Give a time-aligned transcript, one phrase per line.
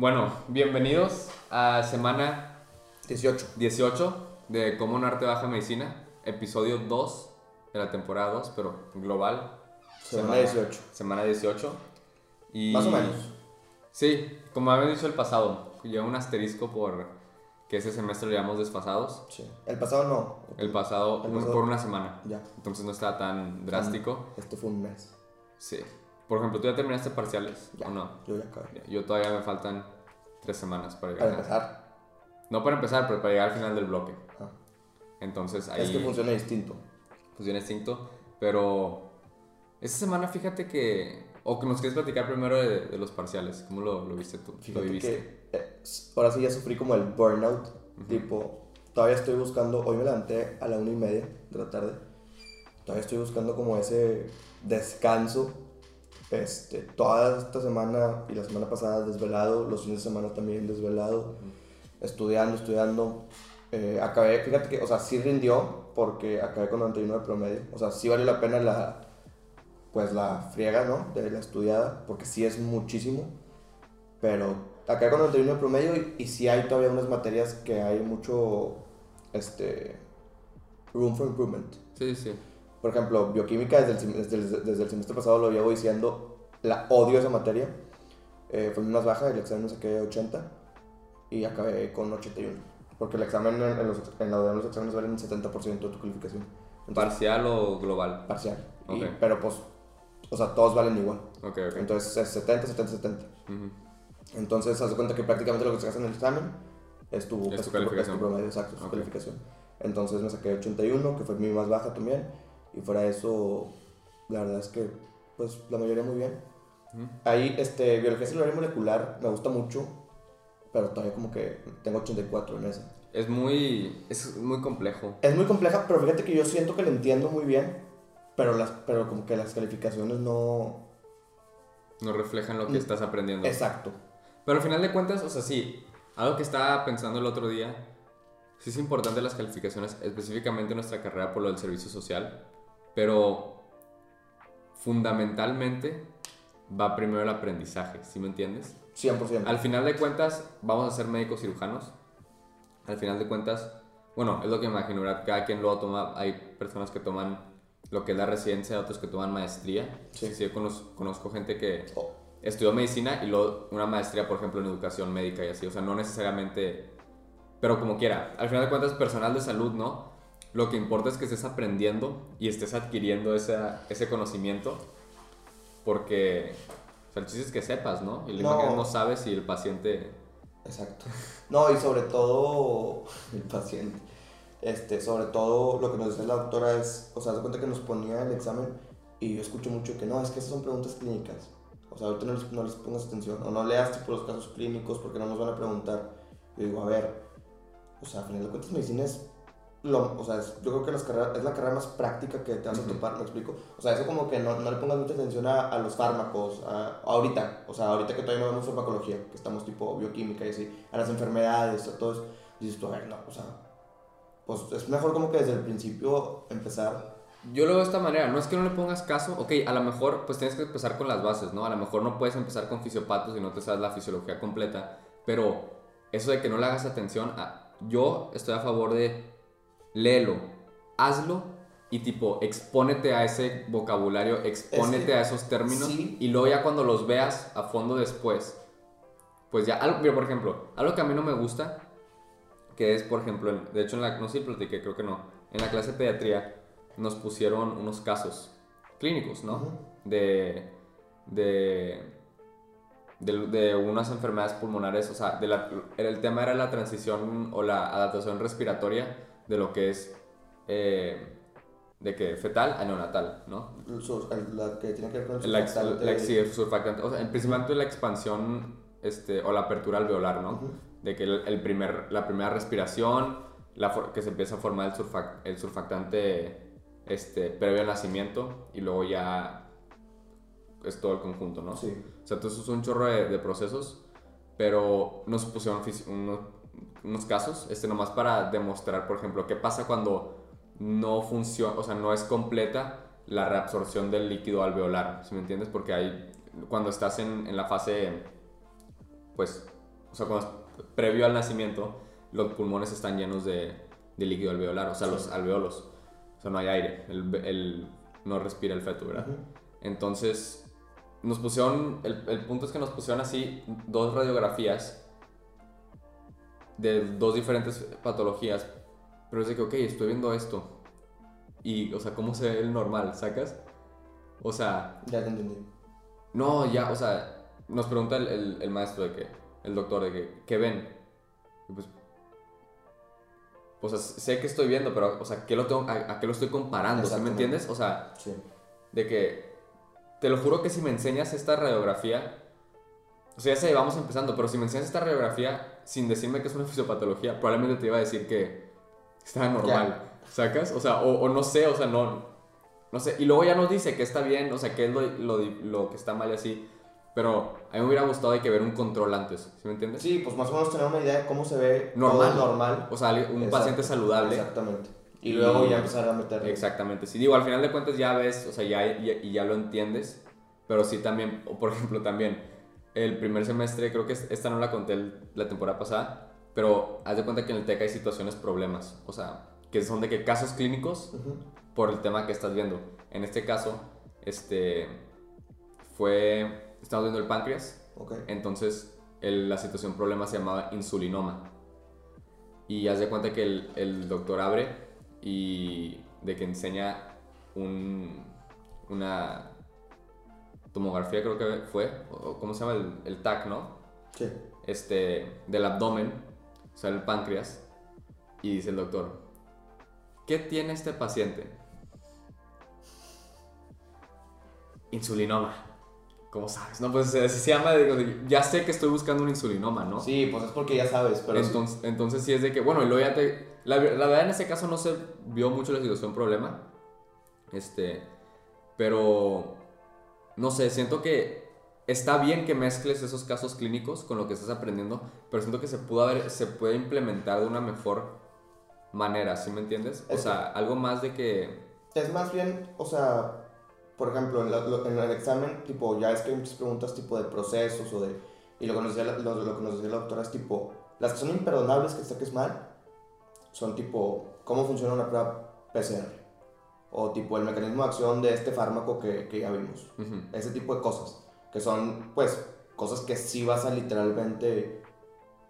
[0.00, 2.56] Bueno, bienvenidos a semana
[3.06, 3.48] 18.
[3.56, 7.30] 18 de Cómo un arte baja medicina, episodio 2
[7.74, 9.58] de la temporada 2, pero global.
[10.02, 10.80] Semana 18.
[10.92, 11.70] Semana 18.
[12.54, 13.14] Y, Más o menos.
[13.92, 17.06] Sí, como había dicho el pasado, lleva un asterisco por
[17.68, 19.26] que ese semestre lo llevamos desfasados.
[19.28, 19.46] Sí.
[19.66, 20.54] El pasado no.
[20.56, 22.22] El pasado, El pasado- por una semana.
[22.24, 22.40] Ya.
[22.56, 24.28] Entonces no estaba tan drástico.
[24.38, 25.14] Este fue un mes.
[25.58, 25.76] Sí.
[26.30, 27.88] Por ejemplo, ¿tú ya terminaste parciales Ya.
[27.88, 28.08] o no?
[28.24, 28.82] Yo ya acabé.
[28.88, 29.84] Yo todavía me faltan
[30.42, 31.28] tres semanas para llegar.
[31.28, 31.96] Para empezar.
[32.50, 34.12] No para empezar, pero para llegar al final del bloque.
[34.36, 34.48] ajá.
[35.20, 36.76] Entonces ahí Es que funciona distinto.
[37.36, 38.10] funciona distinto.
[38.38, 39.10] Pero
[39.80, 41.28] esta semana fíjate que...
[41.42, 43.64] O que nos quieres platicar primero de, de los parciales.
[43.66, 44.52] ¿Cómo lo, lo viste tú?
[44.52, 45.48] ¿Lo Fíjate viviste?
[45.50, 45.82] que eh,
[46.14, 47.66] ahora sí ya sufrí como el burnout.
[48.08, 49.80] Tipo, todavía estoy buscando.
[49.80, 51.94] Hoy me levanté a la una y media de la tarde.
[52.84, 54.30] Todavía estoy buscando como ese
[54.62, 55.52] descanso.
[56.30, 59.68] Este, toda esta semana y la semana pasada desvelado.
[59.68, 61.36] Los fines de semana también desvelado.
[62.00, 63.24] Estudiando, estudiando.
[63.72, 67.60] Eh, acabé, fíjate que, o sea, sí rindió porque acabé con 99 de promedio.
[67.72, 69.00] O sea, sí valió la pena la,
[69.92, 71.12] pues la friega, ¿no?
[71.14, 73.24] De la estudiada, porque sí es muchísimo.
[74.20, 74.54] Pero
[74.86, 78.76] acabé con 91 de promedio y, y sí hay todavía unas materias que hay mucho,
[79.32, 79.96] este,
[80.92, 81.74] room for improvement.
[81.94, 82.32] Sí, sí.
[82.80, 86.86] Por ejemplo, bioquímica desde el, desde el- desde el semestre pasado lo llevo diciendo, la
[86.88, 87.68] odio esa materia.
[88.50, 90.50] Eh, fue mi más baja, el examen me saqué 80
[91.30, 92.58] y acabé con 81.
[92.98, 96.00] Porque el examen en, en los, en la de los exámenes valen 70% de tu
[96.00, 96.44] calificación.
[96.88, 98.24] Entonces, ¿Parcial o global?
[98.26, 98.58] parcial.
[98.88, 99.10] Y- Ok.
[99.20, 99.54] pero pues,
[100.30, 101.20] o sea, todos valen igual.
[101.42, 101.76] Ok, ok.
[101.76, 103.26] Entonces es 70, 70, 70.
[103.48, 103.70] Ujú.
[104.36, 106.50] Entonces, haz de cuenta que prácticamente lo que sacas en el examen
[107.10, 108.16] es tu, Es tu es tu- calificación.
[108.18, 109.36] tu promedio, exacto, es tu calificación.
[109.80, 112.28] Entonces me saqué 81, que fue mi más baja también.
[112.74, 113.68] Y fuera de eso,
[114.28, 114.90] la verdad es que,
[115.36, 116.40] pues, la mayoría muy bien.
[116.94, 117.08] Ujú.
[117.24, 119.86] Ahí, este, biología celular y molecular me gusta mucho,
[120.72, 122.92] pero todavía como que tengo 84 en esa.
[123.12, 124.04] Es muy...
[124.08, 125.16] Es muy complejo.
[125.22, 127.82] Es muy compleja, pero fíjate que yo siento que la entiendo muy bien,
[128.36, 130.88] pero, las, pero como que las calificaciones no...
[132.00, 132.76] No reflejan lo que Mm.
[132.76, 133.46] estás aprendiendo.
[133.46, 133.90] Exacto.
[134.46, 135.84] Pero al final de cuentas, o sea, sí,
[136.16, 137.74] algo que estaba pensando el otro día,
[138.58, 142.46] sí es importante las calificaciones, específicamente en nuestra carrera por lo del servicio social,
[142.94, 143.62] pero
[144.74, 146.06] fundamentalmente
[146.78, 148.76] va primero el aprendizaje, ¿sí me entiendes?
[148.94, 149.46] 100%.
[149.46, 151.92] Al final de cuentas, vamos a ser médicos cirujanos.
[152.86, 153.72] Al final de cuentas,
[154.16, 155.22] bueno, es lo que me imagino, ¿verdad?
[155.24, 157.50] Cada quien lo toma, hay personas que toman
[157.90, 160.08] lo que es la residencia, otros que toman maestría.
[160.12, 160.32] Sí.
[160.34, 162.12] Sí, yo conozco, conozco gente que Oh,
[162.42, 165.66] estudió medicina y luego una maestría, por ejemplo, en educación médica y así.
[165.66, 166.90] O sea, no necesariamente,
[167.60, 168.34] pero como quiera.
[168.38, 170.09] Al final de cuentas, personal de salud, ¿no?
[170.52, 174.78] Lo que importa es que estés aprendiendo y estés adquiriendo esa, ese conocimiento.
[175.84, 176.54] Porque,
[177.10, 178.28] o sea, el chiste es que sepas, ¿no?
[178.28, 178.74] Y No.
[178.76, 180.10] no sabes si el paciente...
[180.64, 181.06] Exacto.
[181.48, 183.98] No, y sobre todo el paciente.
[184.62, 187.66] Este, sobre todo lo que nos decía la doctora es, o sea, se cuenta que
[187.66, 188.68] nos ponía el examen
[189.18, 191.48] y yo escucho mucho que no, es que esas son preguntas clínicas.
[191.90, 194.48] O sea, ahorita no les, no les pongas atención o no leas tipo los casos
[194.54, 196.10] clínicos porque no nos van a preguntar.
[196.56, 197.22] Yo digo, a ver,
[198.02, 199.26] o sea, a final de cuentas medicina es
[199.82, 202.56] lo, o sea, es- yo creo que las carreras, es la carrera más práctica que
[202.56, 203.54] te vas a topar, ¿me explico?
[203.78, 206.62] O sea, eso como que no, no le pongas mucha atención a, a los fármacos,
[206.66, 210.50] a- ahorita, o sea, ahorita que todavía no vemos farmacología, que estamos tipo bioquímica y
[210.50, 212.26] así, a las enfermedades, a todo eso,
[212.60, 213.44] dices tú, a ver, no, o sea,
[214.46, 217.18] pues es mejor como que desde el principio empezar,
[217.54, 219.72] Yo lo veo de esta manera, no es que no le pongas caso, ok, a
[219.72, 221.64] lo mejor pues tienes que empezar con las bases, ¿no?
[221.64, 224.98] A lo mejor no puedes empezar con fisiopatos y no te sabes la fisiología completa,
[225.24, 225.70] pero
[226.12, 229.29] eso de que no le hagas atención, a- yo estoy a favor de
[229.94, 230.36] léelo,
[230.96, 231.42] hazlo
[231.90, 236.16] y tipo expónete a ese vocabulario, expónete que- a esos términos sí.
[236.20, 238.56] y luego ya cuando los veas a fondo después,
[239.50, 241.78] pues ya, algo, mira, por ejemplo, algo que a mí no me gusta,
[242.76, 245.02] que es, por ejemplo, en- de hecho, en la, no sé si platiqué, creo que
[245.02, 245.18] no,
[245.52, 246.56] en la clase de pediatría
[246.96, 248.56] nos pusieron unos casos
[249.00, 249.78] clínicos, ¿no?
[250.04, 250.70] De,
[251.26, 252.12] de,
[253.18, 257.62] de, de unas enfermedades pulmonares, o sea, de la- el tema era la transición o
[257.62, 259.16] la adaptación respiratoria
[259.46, 260.16] de lo que es,
[260.68, 261.36] eh,
[261.98, 263.72] de que fetal a neonatal, ¿no?
[264.54, 267.10] la que tiene que ver con el La, ex- la ex- sí, el surfactante, o
[267.10, 270.52] sea, principalmente la expansión este, o la apertura alveolar, ¿no?
[270.52, 270.70] Ujú.
[271.02, 273.38] De que el, el primer, la primera respiración,
[273.74, 276.70] la for- que se empieza a formar el, surfac- el surfactante
[277.06, 279.66] este, previo al nacimiento y luego ya
[280.84, 281.76] es todo el conjunto, ¿no?
[281.76, 281.88] Sí.
[282.22, 284.04] O sea, entonces es un chorro de, de procesos,
[284.56, 286.40] pero nos pusieron unos,
[287.04, 290.46] unos casos, este, nomás para demostrar, por ejemplo, qué pasa cuando
[290.78, 295.68] no funciona, o sea, no es completa la reabsorción del líquido alveolar, ¿sí me entiendes?
[295.68, 296.32] Porque hay,
[296.68, 298.22] cuando estás en, en la fase,
[299.36, 299.66] pues,
[300.10, 302.00] o sea, cuando, previo al nacimiento,
[302.32, 303.74] los pulmones están llenos de,
[304.16, 305.14] de líquido alveolar, o sea, Sí.
[305.14, 305.88] los alveolos.
[306.38, 307.88] O sea, no hay aire, el, el-
[308.24, 309.26] no respira el feto, ¿verdad?
[309.82, 310.66] Entonces,
[311.22, 315.09] nos pusieron, el, el punto es que nos pusieron así dos radiografías
[316.80, 318.66] de dos diferentes patologías,
[319.30, 320.80] pero es de que, ok, estoy viendo esto.
[321.62, 323.56] Y, o sea, ¿cómo se ve el normal, sacas?
[324.42, 325.56] O sea, Ya te entendí.
[326.32, 327.36] no, ya, o sea,
[327.68, 329.26] nos pregunta el, el- el maestro de que,
[329.64, 330.88] el doctor de que, ¿qué ven?
[331.68, 331.86] Y pues,
[333.82, 336.26] o sea, sé que estoy viendo, pero, o sea, ¿qué lo tengo, a, a qué
[336.26, 337.06] lo estoy comparando?
[337.06, 337.68] ¿Sí me entiendes?
[337.68, 338.34] O sea, Sí.
[338.92, 339.50] de que,
[340.20, 342.42] te lo juro que si me enseñas esta radiografía,
[343.36, 346.48] o sea, ya sé, vamos empezando, pero si me enseñas esta radiografía sin decirme que
[346.48, 348.70] es una fisiopatología, probablemente te iba a decir que
[349.24, 350.72] está normal, ¿sacas?
[350.72, 352.24] O sea, o, o no sé, o sea, no,
[352.92, 353.16] no sé.
[353.18, 355.90] Y luego ya nos dice que está bien, o sea, que es lo, lo, lo
[355.90, 356.68] que está mal y así,
[357.14, 360.00] pero a mí me hubiera gustado hay que ver un control antes, ¿sí me entiendes?
[360.02, 362.32] Sí, pues más o menos tener una idea de cómo se ve Normal.
[362.34, 362.88] todo normal.
[362.90, 364.36] O sea, un Exacto, paciente saludable.
[364.36, 364.90] Exactamente.
[365.22, 366.46] Y Y- luego ya empezar a meter.
[366.48, 369.44] Exactamente, sí, digo, al final de cuentas ya ves, o sea, ya, ya- y ya
[369.44, 370.22] lo entiendes,
[370.66, 372.40] pero sí también, o por ejemplo, también,
[372.94, 377.16] el primer semestre, creo que es- esta no la conté la temporada pasada, pero haz
[377.16, 380.24] de cuenta que en el TEC hay situaciones, problemas, o sea, que son de que
[380.24, 381.36] casos clínicos Ujú.
[381.74, 382.80] por el tema que estás viendo.
[383.10, 383.80] En este caso,
[384.22, 384.88] este,
[385.96, 388.14] fue, estamos viendo el páncreas, Ok.
[388.26, 391.44] entonces el- la situación problema se llamaba insulinoma.
[392.68, 394.68] Y haz de cuenta que el, el doctor abre
[395.20, 397.16] y de que enseña
[397.54, 398.24] un,
[398.88, 399.49] una
[400.72, 402.72] tomografía, creo que fue, o ¿cómo se llama?
[402.72, 403.78] El, el TAC, ¿no?
[404.16, 404.30] Sí.
[404.66, 406.12] Este, del abdomen,
[406.74, 407.66] o sea, el páncreas.
[408.42, 409.20] Y dice el doctor,
[410.26, 411.50] ¿qué tiene este paciente?
[414.92, 415.66] Insulinoma.
[416.30, 416.80] ¿Cómo sabes?
[416.80, 417.96] No, pues así se llama, digo,
[418.28, 420.00] ya sé que estoy buscando un insulinoma, ¿no?
[420.00, 421.46] Sí, pues es porque ya sabes, pero sí.
[421.46, 423.50] entonces, entonces sí es de que, bueno, y luego ya te...
[423.64, 424.96] La, la verdad en ese caso no se
[425.26, 426.72] vio mucho la situación problema.
[427.52, 428.02] Este,
[428.76, 429.56] pero,
[430.40, 431.48] no sé, siento que
[431.86, 435.00] está bien que mezcles esos casos clínicos con lo que estás aprendiendo,
[435.30, 438.18] pero siento que se, pudo haber, se puede implementar de una mejor
[438.92, 440.04] manera, ¿sí me entiendes?
[440.08, 441.70] O Es sea, algo más de que...
[441.94, 443.48] Es más bien, o sea,
[443.96, 446.94] por ejemplo, en, la- lo- en el examen, tipo, ya es que hay muchas preguntas
[446.94, 448.16] tipo de procesos o de...
[448.60, 450.72] Y lo que nos decía la, lo, lo que nos decía la doctora es tipo,
[451.00, 452.68] las que son imperdonables que saques mal,
[453.52, 456.19] son tipo, ¿cómo funciona una prueba PCR?
[456.92, 459.86] O tipo, el mecanismo de acción de este fármaco que, que ya vimos.
[459.98, 461.24] ujú, Ese tipo de cosas.
[461.52, 462.44] Que son, pues,
[462.76, 464.82] cosas que sí vas a literalmente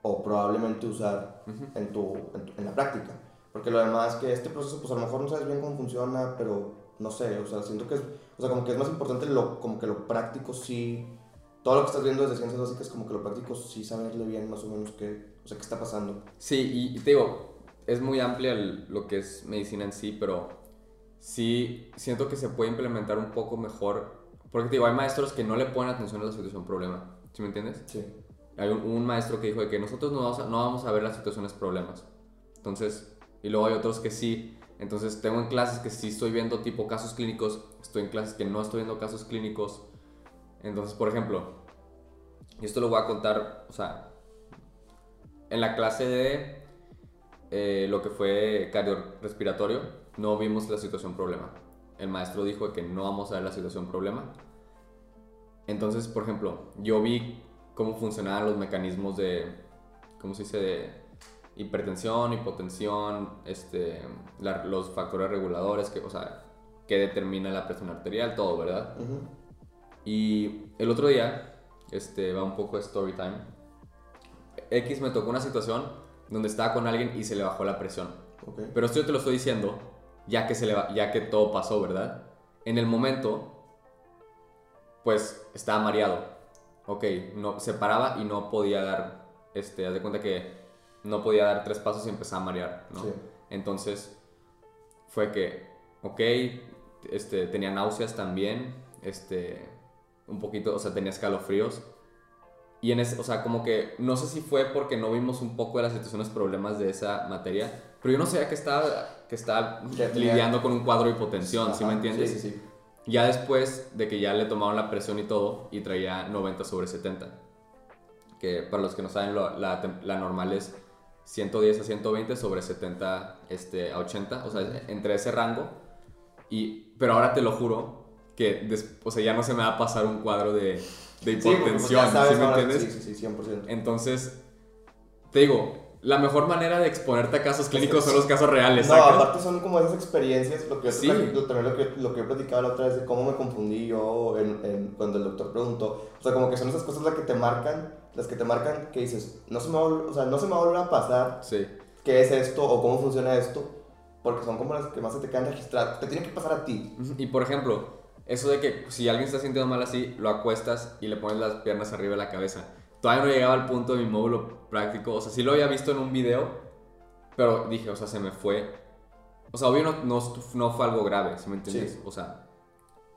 [0.03, 1.43] o probablemente usar
[1.75, 3.11] en, tu, en, tu- en la práctica.
[3.53, 6.35] Porque lo demás que este proceso, pues a lo mejor no sabes bien cómo funciona,
[6.39, 9.27] pero no sé, o sea, siento que es, o sea, como que es más importante
[9.27, 11.07] lo, como que lo práctico sí,
[11.63, 14.49] todo lo que estás viendo desde ciencias básicas, como que lo práctico sí saberle bien
[14.49, 16.23] más o menos qué, o sea, qué está pasando.
[16.39, 16.57] Sí,
[16.93, 17.55] y, y te digo,
[17.87, 20.49] es muy amplia el- lo que es medicina en sí, pero
[21.21, 24.19] sí siento que se puede implementar un poco mejor.
[24.51, 27.17] Porque te digo, hay maestros que no le ponen atención a la situación problema.
[27.33, 27.83] ¿Sí me entiendes?
[27.87, 28.05] Sí.
[28.57, 30.93] Hay un, un maestro que dijo de que nosotros no vamos, a, no vamos a
[30.93, 32.05] ver las situaciones problemas.
[32.57, 34.59] Entonces, y luego hay otros que sí.
[34.79, 38.45] Entonces, tengo en clases que sí estoy viendo tipo casos clínicos, estoy en clases que
[38.45, 39.85] no estoy viendo casos clínicos.
[40.63, 41.61] Entonces, por ejemplo,
[42.61, 44.11] y esto lo voy a contar, o sea,
[45.49, 46.63] en la clase de
[47.51, 49.81] eh, lo que fue cardiorrespiratorio,
[50.17, 51.51] no vimos la situación problema.
[51.99, 54.33] El maestro dijo que no vamos a ver la situación problema.
[55.67, 57.43] Entonces, por ejemplo, yo vi
[57.75, 59.55] cómo funcionaban los mecanismos de,
[60.21, 60.59] ¿cómo se dice?
[60.59, 61.01] De
[61.57, 64.01] hipertensión, hipotensión, este,
[64.41, 66.45] la- los factores reguladores, que, o sea,
[66.89, 68.97] que determina la presión arterial, todo, ¿verdad?
[70.05, 73.37] Y el otro día, este, va un poco de story time.
[74.71, 75.85] X me tocó una situación
[76.29, 78.09] donde estaba con alguien y se le bajó la presión.
[78.73, 79.79] Pero esto yo te lo estoy diciendo
[80.27, 82.23] ya que, se le va- ya que todo pasó, ¿verdad?
[82.65, 83.53] En el momento,
[85.05, 86.25] pues estaba mareado.
[86.87, 90.59] Ok, no, se paraba y no podía dar, este, haz de cuenta que
[91.05, 93.03] no podía dar tres pasos y empezaba a marear, ¿no?
[93.05, 93.13] Sí.
[93.51, 94.19] Entonces,
[95.09, 95.67] fue que,
[96.03, 96.21] ok,
[97.11, 99.69] este, tenía náuseas también, este,
[100.27, 101.83] un poquito, o sea, tenía escalofríos.
[102.83, 105.57] Y en ese, o sea, como que, no sé si fue porque no vimos un
[105.57, 109.35] poco de las situaciones, problemas de esa materia, pero yo no sabía que estaba, que
[109.35, 109.83] estaba
[110.15, 112.31] lidiando con un cuadro de hipotensión, ¿sí me Ajá, entiendes?
[112.33, 112.63] Sí, sí, sí.
[113.07, 116.87] Ya después de que ya le tomaron la presión y todo, y traía 90 sobre
[116.87, 117.29] 70.
[118.39, 120.75] Que para los que no saben, la, normal es
[121.25, 125.69] 110 a 120 sobre 70 este, a 80, o sea, entre ese rango.
[126.51, 128.05] Y, pero ahora te lo juro
[128.37, 130.83] que des- o sea, ya no se me va a pasar un cuadro de,
[131.23, 132.93] pues, hipotensión, sabes ¿sí me ahora- entiendes?
[132.95, 133.65] Sí, sí, sí, 100%.
[133.69, 134.41] Entonces,
[135.31, 138.89] te digo, la mejor manera de exponerte a casos clínicos son los casos reales.
[138.89, 139.15] No, ¿sacas?
[139.15, 141.09] aparte son como esas experiencias, lo que yo Sí.
[141.09, 144.37] también lo que, lo que he platicado la otra vez de cómo me confundí yo
[144.39, 146.09] en, en- cuando el doctor preguntó.
[146.19, 148.91] O sea, como que son esas cosas las que te marcan, las que te marcan
[148.93, 150.89] que dices, no se me va, o sea, no se me va a volver a
[150.91, 151.67] pasar Sí.
[152.03, 153.63] qué es esto o cómo funciona esto,
[154.23, 156.01] porque son como las que más se te quedan registradas.
[156.01, 156.97] Te tiene que pasar a ti.
[157.19, 161.09] Y por ejemplo, eso de que si alguien está sintiendo mal así, lo acuestas y
[161.09, 162.65] le pones las piernas arriba de la cabeza.
[163.01, 165.15] Todavía no llegaba al punto de mi módulo práctico.
[165.15, 166.49] O sea, sí lo había visto en un video,
[167.37, 168.75] pero dije, o sea, se me fue.
[169.53, 170.21] O sea, obvio no, no,
[170.55, 171.93] no fue algo grave, ¿sí me entiendes?
[171.93, 172.01] Sí.
[172.05, 172.47] O sea,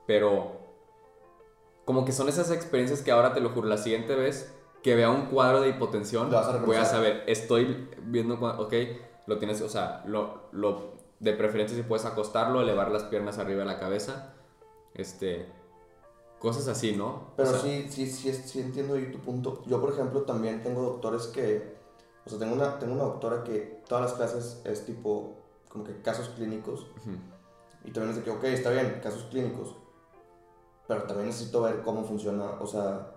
[0.06, 0.64] pero
[1.84, 5.10] como que son esas experiencias que ahora te lo juro, la siguiente vez que vea
[5.10, 8.74] un cuadro de hipotensión, a voy a saber, estoy viendo, ok,
[9.26, 13.60] lo tienes, o sea, lo, lo, de preferencia si puedes acostarlo, elevar las piernas arriba
[13.60, 14.34] de la cabeza,
[14.94, 15.50] este,
[16.44, 17.32] cosas así, ¿no?
[17.36, 19.62] Pero O sea, sí, sí, sí, sí entiendo ahí tu punto.
[19.66, 21.74] Yo, por ejemplo, también tengo doctores que,
[22.24, 25.34] o sea, tengo una, tengo una doctora que todas las clases es tipo,
[25.68, 26.80] como que casos clínicos.
[26.98, 27.16] ujú,
[27.84, 29.74] Y también es de que, ok, está bien, casos clínicos.
[30.86, 33.10] Pero también necesito ver cómo funciona, o sea,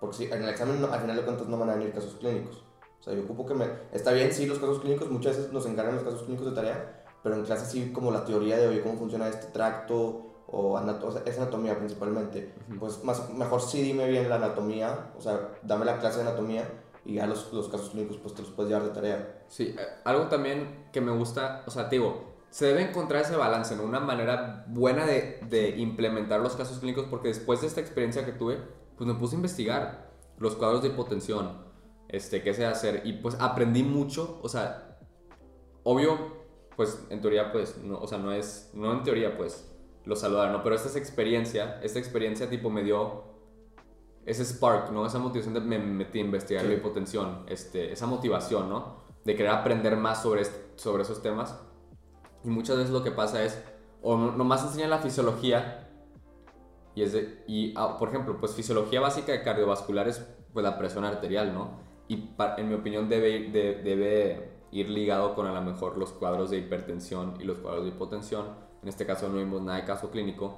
[0.00, 2.14] porque si en el examen no- al final de cuentas no van a venir casos
[2.14, 2.62] clínicos.
[3.00, 3.66] O sea, yo ocupo que me...
[3.92, 7.04] Está bien, sí, los casos clínicos, muchas veces nos encargan los casos clínicos de tarea,
[7.22, 11.06] pero en clase sí como la teoría de, oye, cómo funciona este tracto, o, anato-
[11.08, 12.54] o sea, es anatomía principalmente.
[12.70, 12.80] ujú.
[12.80, 16.68] Pues más, mejor sí dime bien la anatomía, o sea, dame la clase de anatomía
[17.04, 19.44] y ya los, los casos clínicos pues te los puedes llevar de tarea.
[19.48, 23.36] Sí, eh, algo también que me gusta, o sea, te digo, se debe encontrar ese
[23.36, 23.82] balance, ¿no?
[23.82, 28.32] Una manera buena de, de implementar los casos clínicos, porque después de esta experiencia que
[28.32, 28.58] tuve,
[28.96, 31.66] pues me puse a investigar los cuadros de hipotensión,
[32.08, 34.98] este, qué sé hacer, y pues aprendí mucho, o sea,
[35.82, 36.16] obvio,
[36.76, 39.70] pues en teoría, pues, no, o sea, no es, no en teoría, pues,
[40.08, 40.62] lo saludar, ¿no?
[40.62, 43.24] Pero esta es experiencia, esta experiencia tipo me dio
[44.24, 45.04] ese spark, ¿no?
[45.06, 46.68] Esa motivación de me metí a investigar Sí.
[46.68, 49.04] la hipotensión, este, esa motivación, ¿no?
[49.24, 50.42] De querer aprender más sobre,
[50.76, 51.60] sobre esos temas.
[52.42, 53.62] Y muchas veces lo que pasa es,
[54.02, 55.90] o no- nomás enseñan la fisiología,
[56.94, 60.78] y es de, y ah, por ejemplo, pues fisiología básica de cardiovascular es pues la
[60.78, 61.80] presión arterial, ¿no?
[62.08, 65.96] Y pa- en mi opinión debe, ir- de- debe ir ligado con a lo mejor
[65.98, 68.66] los cuadros de hipertensión y los cuadros de hipotensión.
[68.82, 70.56] En este caso no vimos nada de caso clínico,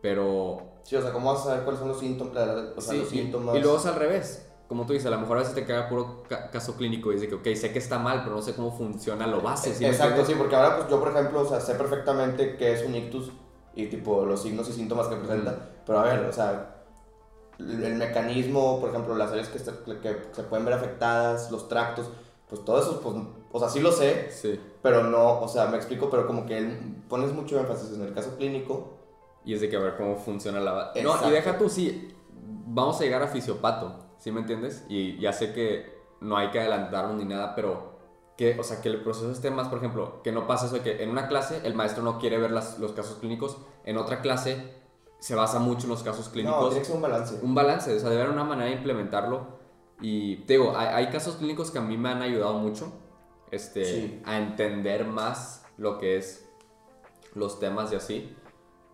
[0.00, 2.34] pero Sí, o sea, ¿cómo vas a saber cuáles son los síntomas?
[2.76, 3.56] o sea, Sí, los y- síntomas?
[3.56, 4.42] Y, luego es al revés.
[4.68, 7.14] Como tú dices, a lo mejor a veces te queda puro ca- caso clínico y
[7.14, 9.72] dices que, ok, sé que está mal, pero no sé cómo funciona lo base.
[9.74, 12.84] ¿sí Exacto, sí, porque ahora pues yo, por ejemplo, o sea, sé perfectamente qué es
[12.84, 13.30] un ictus
[13.74, 16.82] y tipo los signos y síntomas que presenta, pero a ver, o sea,
[17.60, 21.68] el, el mecanismo, por ejemplo, las áreas que, se- que se pueden ver afectadas, los
[21.68, 22.10] tractos,
[22.48, 23.16] pues todo eso, pues,
[23.52, 24.58] o sea, sí lo sé, Sí.
[24.86, 28.14] Pero no, o sea, me explico, pero como que él- pones mucho énfasis en el
[28.14, 28.94] caso clínico.
[29.44, 31.02] Y es de que a ver cómo funciona la base.
[31.02, 31.28] No, Exacto.
[31.28, 32.14] y deja tú, sí,
[32.66, 34.84] vamos a llegar a fisiopato, ¿sí me entiendes?
[34.88, 37.96] Y ya sé que no hay que adelantarnos ni nada, pero
[38.36, 40.82] que, o sea, que el proceso esté más, por ejemplo, que no pasa eso de
[40.82, 44.20] que en una clase el maestro no quiere ver las- los casos clínicos, en otra
[44.20, 44.72] clase
[45.18, 46.68] se basa mucho en los casos No, clínicos.
[46.68, 47.38] tiene que ser un balance.
[47.42, 49.56] un balance, o sea, debe haber una manera de implementarlo.
[50.00, 52.92] Y te digo, hay, hay casos clínicos que a mí me han ayudado mucho
[53.50, 54.22] este, Sí.
[54.24, 56.48] a entender más lo que es
[57.34, 58.36] los temas y así.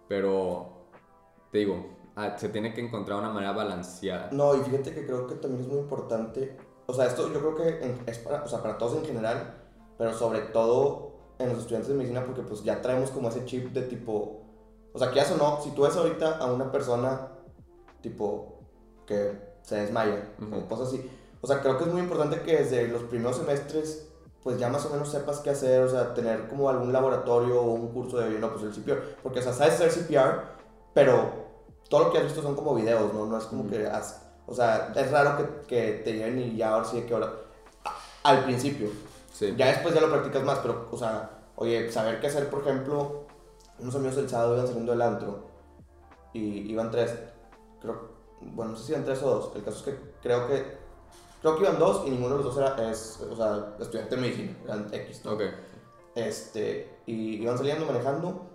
[0.09, 0.87] Pero
[1.51, 4.31] te digo, ah, se tiene que encontrar una manera balanceada.
[4.33, 6.57] No, y fíjate que creo que también es muy importante.
[6.87, 9.63] O sea, esto yo creo que es para, o sea, para todos en general,
[9.97, 13.73] pero sobre todo en los estudiantes de medicina, porque pues ya traemos como ese chip
[13.73, 14.43] de tipo.
[14.93, 17.29] O sea, que ya o no, si tú ves ahorita a una persona
[18.03, 18.59] tipo
[19.07, 20.57] que se desmaya Ujú.
[20.57, 21.09] o cosas así,
[21.41, 24.12] o sea, creo que es muy importante que desde los primeros semestres
[24.43, 27.73] pues ya más o menos sepas qué hacer, o sea, tener como algún laboratorio o
[27.75, 30.43] un curso de, no, pues el CPR, porque, o sea, sabes hacer CPR,
[30.95, 31.31] pero
[31.89, 33.27] todo lo que has visto son como videos, ¿no?
[33.27, 36.75] No es como que has, o sea, es raro que, que te lleven y ya
[36.75, 37.33] ahora sí de que ahora,
[38.25, 38.89] al principio,
[39.33, 39.55] Sí.
[39.57, 43.25] ya después ya lo practicas más, pero, o sea, oye, saber qué hacer, por ejemplo,
[43.79, 45.47] unos amigos el sábado iban saliendo del antro
[46.33, 47.15] y iban tres,
[47.81, 50.82] creo, bueno, no sé si iban tres o dos, el caso es que creo que,
[51.43, 54.21] creo que iban dos y ninguno de los dos era, es, o sea, estudiante de
[54.23, 55.33] medicina, eran X, ¿no?
[55.33, 55.43] Ok.
[56.15, 58.47] Este, y iban saliendo manejando,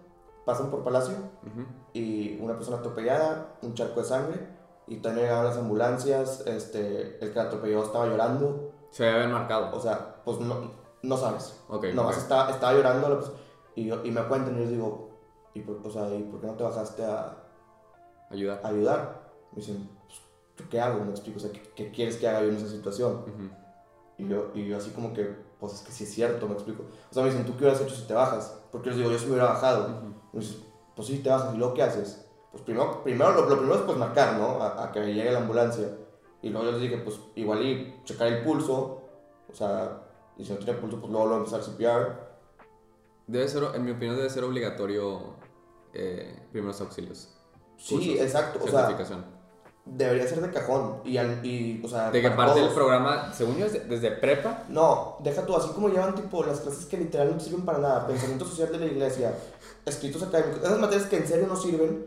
[0.46, 1.66] pasan por Palacio Ujú.
[1.94, 4.48] y una persona atropellada, un charco de sangre,
[4.88, 9.76] y también llegaban las ambulancias, este, el que atropelló estaba llorando, Se debe haber marcado.
[9.76, 10.72] o sea, pues no,
[11.04, 11.86] no sabes, Ok.
[11.94, 12.22] nomás ok.
[12.22, 13.32] estaba, estaba llorando, pers-
[13.76, 15.10] y, yo- y me cuentan y les digo,
[15.54, 17.36] ¿y por, o sea, ¿y por qué no te bajaste a,
[18.30, 18.62] Ayudar.
[18.64, 19.22] a ayudar?
[19.52, 19.97] Me dicen, pues, ¿yo
[20.66, 21.04] qué hago?
[21.04, 23.14] Me explico, o sea, ¿qué, qué quieres que haga yo en esa situación?
[23.22, 23.50] Ujú.
[24.18, 25.24] Y yo, y yo así como que,
[25.60, 26.84] pues es que sí es cierto, me explico.
[27.10, 28.60] O sea, me dicen, ¿tú qué hubieras hecho si te bajas?
[28.72, 29.86] Porque yo les digo, yo se me hubiera bajado.
[29.86, 30.14] Ujú.
[30.34, 30.64] Y me dicen,
[30.96, 31.54] pues sí, te bajas.
[31.54, 32.26] ¿Y luego qué haces?
[32.52, 34.62] Pues primero, primero lo, lo primero es pues marcar, ¿no?
[34.62, 35.90] A, a que llegue la ambulancia.
[36.42, 39.02] Y luego yo les dije, pues igual y checar el pulso
[39.50, 40.02] O sea,
[40.38, 42.28] y si no tiene pulso, pues luego lo empezar CPR.
[43.28, 45.36] Debe ser, en mi opinión, debe ser obligatorio
[45.94, 47.34] eh, primeros auxilios.
[47.78, 48.60] Sí, Cursos, exacto.
[48.64, 49.28] O sea.
[49.96, 51.02] Debería ser de cajón.
[51.06, 54.64] Y, y o sea, de que parte del programa, según yo, es de- desde prepa.
[54.70, 58.08] No, deja tú, así como llevan tipo las clases que literal no sirven para nada,
[58.08, 59.34] pensamiento social de la iglesia,
[59.86, 62.06] escritos académicos, esas materias que en serio no sirven,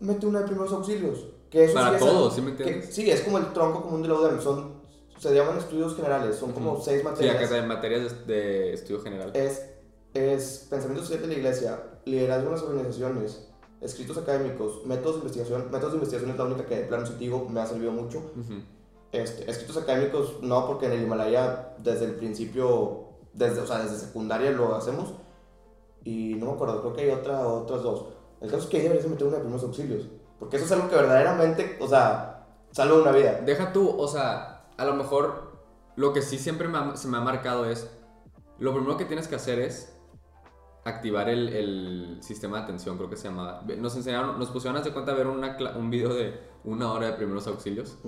[0.00, 1.26] mete una de primeros auxilios.
[1.50, 2.94] Que eso Para sí es todos, el- ¿sí me que- entiendes?
[2.94, 4.80] sí, es como el tronco común de la son,
[5.18, 6.82] se llaman estudios generales, son como Ujú.
[6.82, 7.52] seis Sí, acá materias.
[7.52, 9.30] en materias de, de estudio general.
[9.34, 9.62] es,
[10.14, 13.48] es pensamiento social de la iglesia, liderazgo en las organizaciones,
[13.82, 17.46] escritos académicos, métodos de investigación, métodos de investigación es la única que de plano digo
[17.50, 18.18] me ha servido mucho.
[18.18, 18.62] Ujú.
[19.10, 23.96] Este, escritos académicos no, porque en el Himalaya desde el principio, desde, o sea, desde
[23.98, 25.12] secundaria lo hacemos.
[26.04, 28.06] Y no me acuerdo, creo que hay otra, otras dos.
[28.40, 30.08] El caso es que ahí deberías meter una de primeros auxilios.
[30.38, 33.40] Porque eso es algo que verdaderamente, o sea, salva una vida.
[33.44, 35.52] Deja tú, o sea, a lo mejor
[35.94, 37.88] lo que sí siempre me ha- se me ha marcado es,
[38.58, 39.96] lo primero que tienes que hacer es
[40.84, 43.62] activar el, el sistema de atención, creo que se llamaba.
[43.78, 47.06] Nos enseñaron, nos pusieron, haz de cuenta, a ver una, un video de una hora
[47.08, 47.98] de primeros auxilios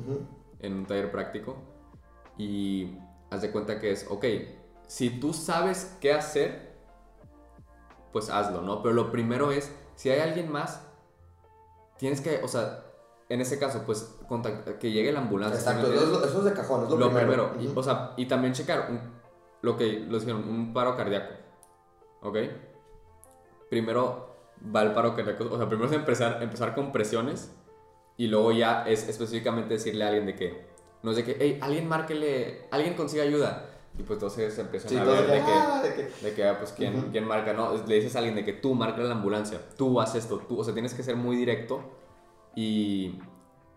[0.61, 1.57] en un taller práctico
[2.37, 2.97] y
[3.31, 4.25] haz de cuenta que es, ok,
[4.89, 6.75] si tú sabes qué hacer,
[8.13, 8.83] pues hazlo, ¿no?
[8.83, 10.87] Pero lo primero es, si hay alguien más,
[11.99, 12.85] tienes que, o sea,
[13.29, 15.59] en ese caso, pues contact- que llegue la ambulancia.
[15.61, 17.51] ¿sí me Exacto, eso eso es de cajón, es lo, lo primero.
[17.53, 17.73] primero.
[17.73, 19.01] y, o sea, y también checar un-
[19.63, 21.33] lo que lo dijeron, un paro cardíaco.
[22.25, 22.37] ¿Ok?
[23.71, 24.35] Primero
[24.75, 25.45] va el paro cardíaco.
[25.51, 27.55] O sea, primero es empezar, empezar con presiones
[28.17, 30.67] y luego ya es específicamente decirle a alguien de que,
[31.03, 33.71] no es de que, hey, alguien márquele, alguien consiga ayuda.
[33.97, 36.45] Y pues entonces se empiezan Sí, a ver de que, ah, de que- de que,
[36.49, 37.07] ah, pues, ¿quién, Ujú.
[37.13, 37.53] quién marca?
[37.53, 40.59] No, le dices a alguien de que tú marca la ambulancia, tú haces esto, tú,
[40.59, 41.81] o sea, tienes que ser muy directo
[42.57, 43.21] y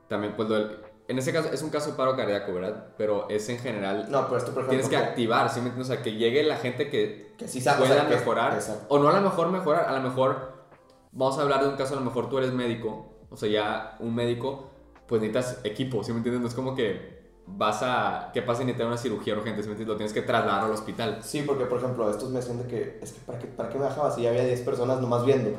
[0.08, 2.88] también, pues, lo del- en ese caso es un caso de paro cardíaco, ¿verdad?
[2.98, 5.90] Pero es en general, No, pero esto, por ejemplo, tienes que activar, ¿sí me entiendes?
[5.90, 8.60] O sea, que llegue la gente que que sí sabe, o pueda sea, que- mejorar,
[8.90, 10.54] o no a lo mejor mejorar, a lo mejor,
[11.12, 13.96] vamos a hablar de un caso, a lo mejor tú eres médico, o sea, ya
[14.00, 14.72] un médico,
[15.08, 16.42] pues necesitas equipo, ¿sí me entiendes?
[16.42, 19.62] No es como que vas a, ¿qué pasa si necesitas una cirugía urgente?
[19.64, 19.94] ¿sí me entiendes?
[19.94, 21.20] Lo tienes que trasladar al hospital.
[21.22, 23.78] Sí, porque por ejemplo, estos me decían de que, es que ¿para qué, para qué
[23.78, 25.52] me dejabas si ya había 10 personas nomás viendo?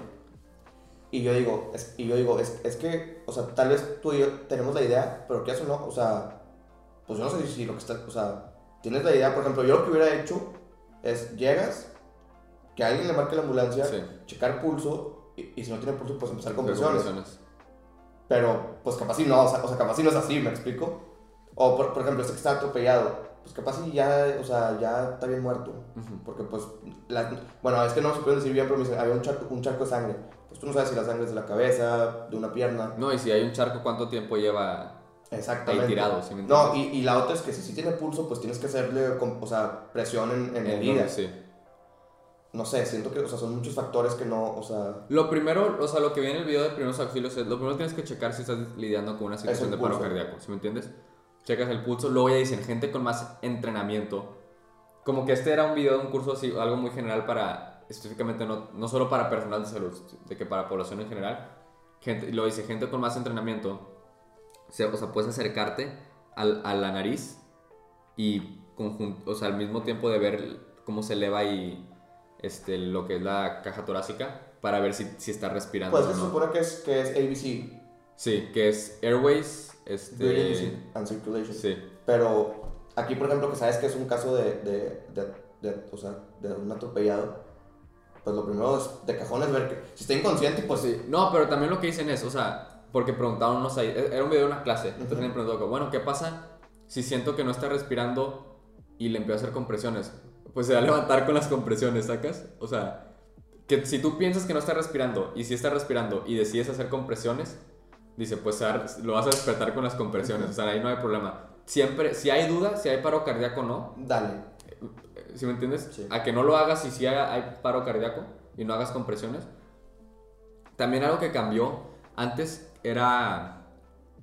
[1.11, 4.12] Y yo digo, es, y yo digo, es, es que, o sea, tal vez tú
[4.12, 5.87] y yo tenemos la idea, pero ¿qué haces no?
[5.87, 6.42] O sea,
[7.07, 9.64] pues yo no sé si, lo que está, o sea, tienes la idea, por ejemplo,
[9.64, 10.53] yo lo que hubiera hecho
[11.03, 11.90] es, llegas,
[12.77, 14.03] que alguien le marque la ambulancia, Sí.
[14.27, 17.40] checar pulso, y, y si no tiene pulso, pues empezar con presiones.
[18.29, 20.51] Pero, pues capaz si no, o sea, o sea, capaz si no es así, ¿me
[20.51, 21.01] explico?
[21.55, 25.11] O, por, por ejemplo, este que está atropellado, pues capaz si ya, o sea, ya
[25.14, 25.70] está bien muerto.
[25.96, 26.18] Ujú.
[26.24, 26.62] Porque, pues,
[27.09, 27.31] la-
[27.62, 29.62] bueno, es que no se puede decir bien, pero me dicen, había un charco, un
[29.62, 30.16] charco de sangre.
[30.48, 32.94] Pues tú no sabes si la sangre es de la cabeza, de una pierna.
[32.96, 35.83] No, y si hay un charco, ¿cuánto tiempo lleva Exactamente.
[35.83, 36.22] ahí tirado?
[36.22, 38.59] ¿sí me No, y, y la otra es que si sí tiene pulso, pues tienes
[38.59, 41.31] que hacerle, o sea, presión en, en En donde- sí.
[42.51, 45.77] No sé, siento que, o sea, son muchos factores que no, o sea, Lo primero,
[45.79, 47.92] o sea, lo que viene en el video de primeros auxilios es, lo primero tienes
[47.92, 50.88] que checar si estás lidiando con una situación el de paro cardíaco, ¿sí me entiendes?
[51.44, 54.37] Checas el pulso, luego ya dicen gente con más entrenamiento.
[55.05, 58.44] Como que este era un video de un curso así, algo muy general para, específicamente
[58.44, 59.92] no, no solo para personal de salud,
[60.27, 61.48] de que para población en general.
[62.01, 64.03] Gente, luego dice gente con más entrenamiento,
[64.68, 65.92] se- o sea, puedes acercarte
[66.37, 67.38] al- a la nariz
[68.16, 71.88] y conjun- o sea, al mismo tiempo de ver cómo se eleva y
[72.40, 76.12] este, lo que es la caja torácica para ver si, si está respirando pues o
[76.12, 76.27] se no.
[76.27, 77.79] supone que es, que es ABC,
[78.16, 80.81] Sí, que es Airways, Este...
[80.94, 81.55] and Circulation.
[81.55, 82.62] Sí, Pero
[82.96, 86.18] aquí, por ejemplo, que sabes que es un caso de, de, de, de- o sea,
[86.40, 87.44] de un atropellado,
[88.22, 91.03] pues lo primero es de cajón es ver que si está inconsciente, pues sí.
[91.09, 94.22] No, pero también lo que dicen es, o sea, porque preguntaban unos ahí, e, era
[94.24, 95.27] un video de una clase, entonces Ujú.
[95.29, 98.61] le preguntó, bueno, ¿qué pasa si siento que no está respirando
[98.98, 100.12] y le empiezo a hacer compresiones?
[100.53, 102.46] Pues se va a levantar con las compresiones, ¿sacas?
[102.59, 103.14] O sea,
[103.66, 106.88] que si tú piensas que no está respirando y si está respirando y decides hacer
[106.88, 107.59] compresiones,
[108.18, 108.61] dice, pues
[109.02, 111.46] lo vas a despertar con las compresiones, o sea, ahí no hay problema.
[111.64, 114.42] Siempre, si hay duda, si hay paro cardíaco o no, dale.
[115.35, 115.90] ¿Sí me entiendes?
[115.92, 116.07] Sí.
[116.11, 118.22] A que no lo hagas y si hay, hay paro cardíaco
[118.57, 119.44] y no hagas compresiones.
[120.76, 121.83] También algo que cambió,
[122.16, 123.66] antes era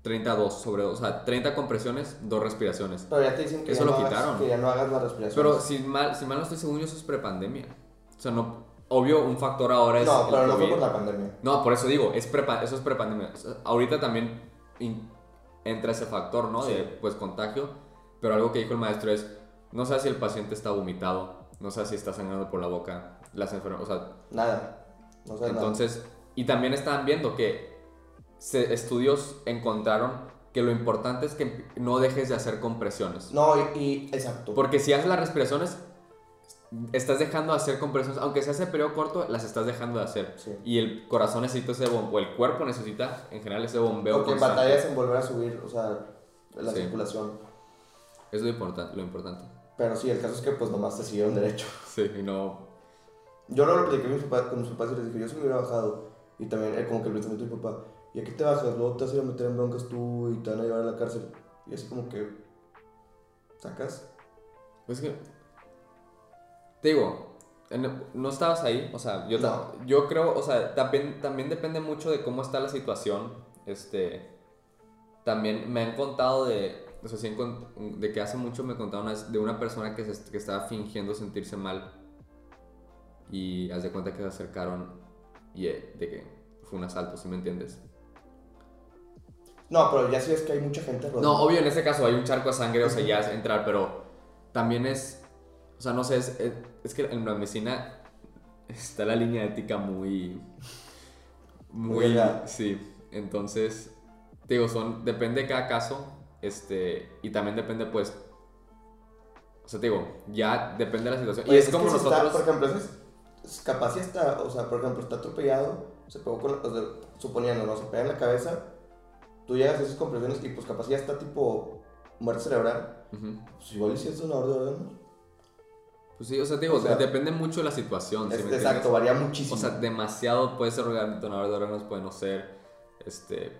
[0.01, 3.08] 32 sobre 2, o sea, 30 compresiones, 2 respiraciones.
[3.10, 4.39] Pero ya te dicen que, Eso ya, lo no hagas, quitaron.
[4.39, 5.13] que ya no hagas.
[5.34, 7.65] Pero si mal, si mal no estoy según yo, eso es prepandemia.
[8.17, 10.06] O sea, no, obvio, un factor ahora es.
[10.06, 11.38] no, pero no fue por la pandemia.
[11.43, 13.32] No, por eso digo, es prepa- eso es prepandemia.
[13.63, 14.41] Ahorita también
[15.63, 16.65] entra ese factor, ¿no?
[16.65, 16.89] De Sí.
[17.02, 17.69] pues contagio.
[18.21, 19.30] Pero algo que dijo el maestro es,
[19.71, 23.19] no sé si el paciente está vomitado, no sé si está sangrando por la boca,
[23.34, 24.86] las enfermedades, o sea, Nada.
[25.26, 25.62] No sabes nada.
[25.65, 27.76] entonces, y también estaban viendo que
[28.38, 30.12] se- estudios encontraron
[30.54, 33.32] que lo importante es que no dejes de hacer compresiones.
[33.32, 34.54] No, y, y- exacto.
[34.54, 35.78] Porque si haces las respiraciones,
[36.93, 40.33] estás dejando de hacer compresiones, aunque sea ese periodo corto, las estás dejando de hacer.
[40.38, 40.55] Sí.
[40.63, 44.31] Y el corazón necesita ese bombeo, o el cuerpo necesita en general ese bombeo Porque
[44.31, 44.55] constante.
[44.61, 45.99] batallas en volver a subir, o sea,
[46.55, 46.77] la Sí.
[46.81, 47.31] circulación.
[48.31, 49.43] Es lo importante, lo importante.
[49.77, 51.65] Pero sí, el caso es que pues nomás te siguieron derecho.
[51.88, 52.59] Sí, y no...
[53.47, 54.13] Yo lo platiqué con
[54.61, 56.09] mis papás, y les dije, yo sí me hubiera bajado.
[56.39, 57.83] Y también eh, como que el pensamiento de mi papá,
[58.13, 58.75] ¿y aquí te bajas?
[58.75, 60.81] Luego te vas a ir a meter en broncas tú y te van a llevar
[60.81, 61.29] a la cárcel.
[61.67, 62.27] Y así como que,
[63.59, 64.09] ¿sacas?
[64.85, 65.15] Pues que...
[66.86, 67.39] Te digo,
[68.13, 72.43] no estabas ahí, o sea, yo, creo, o sea, también, también depende mucho de cómo
[72.43, 73.34] está la situación.
[73.65, 74.30] Este...
[75.24, 76.86] También me han contado de...
[77.04, 77.36] O sea, sí
[77.98, 81.58] de que hace mucho me contaron de una persona que, se- que estaba fingiendo sentirse
[81.58, 81.91] mal
[83.32, 85.02] y haz de cuenta que se acercaron
[85.56, 86.28] y eh, de que
[86.65, 87.82] fue un asalto, ¿sí me entiendes?
[89.71, 91.12] No, pero ya sí es que hay mucha gente.
[91.19, 93.65] No, obvio, en este caso hay un charco de sangre, o sea, ya es entrar,
[93.65, 94.04] pero
[94.52, 95.24] también es,
[95.80, 96.54] o sea, no sé, es, es-
[96.86, 98.02] es que en la medicina
[98.67, 100.41] está la línea ética muy,
[101.71, 102.48] Muy muy, delgada.
[102.48, 102.80] sí,
[103.12, 103.93] entonces,
[104.48, 106.06] te digo, son, depende de cada caso,
[106.41, 108.15] este, y también depende, pues,
[109.63, 112.41] o sea, te digo, ya depende de la situación, y es, como nosotros, Está, por
[112.41, 116.71] ejemplo, es- capaz si está, o sea, por ejemplo, está atropellado, se pegó con, o
[116.74, 116.84] sea,
[117.17, 117.76] suponiendo, ¿no?
[117.78, 118.63] Se pega en la cabeza,
[119.48, 121.82] tú llegas a esas compresiones y pues capaz ya está tipo
[122.19, 123.06] muerte cerebral.
[123.12, 123.39] Ujú.
[123.58, 124.82] Pues igual si es de órganos.
[126.17, 128.39] Pues sí, o sea, te digo, O sea, depende mucho de la situación, ¿sí Es-
[128.39, 128.62] me entiendes?
[128.65, 129.56] exacto, varía muchísimo.
[129.56, 132.58] O sea, demasiado puede ser organ- donador de órganos, puede no ser.
[133.06, 133.51] Este.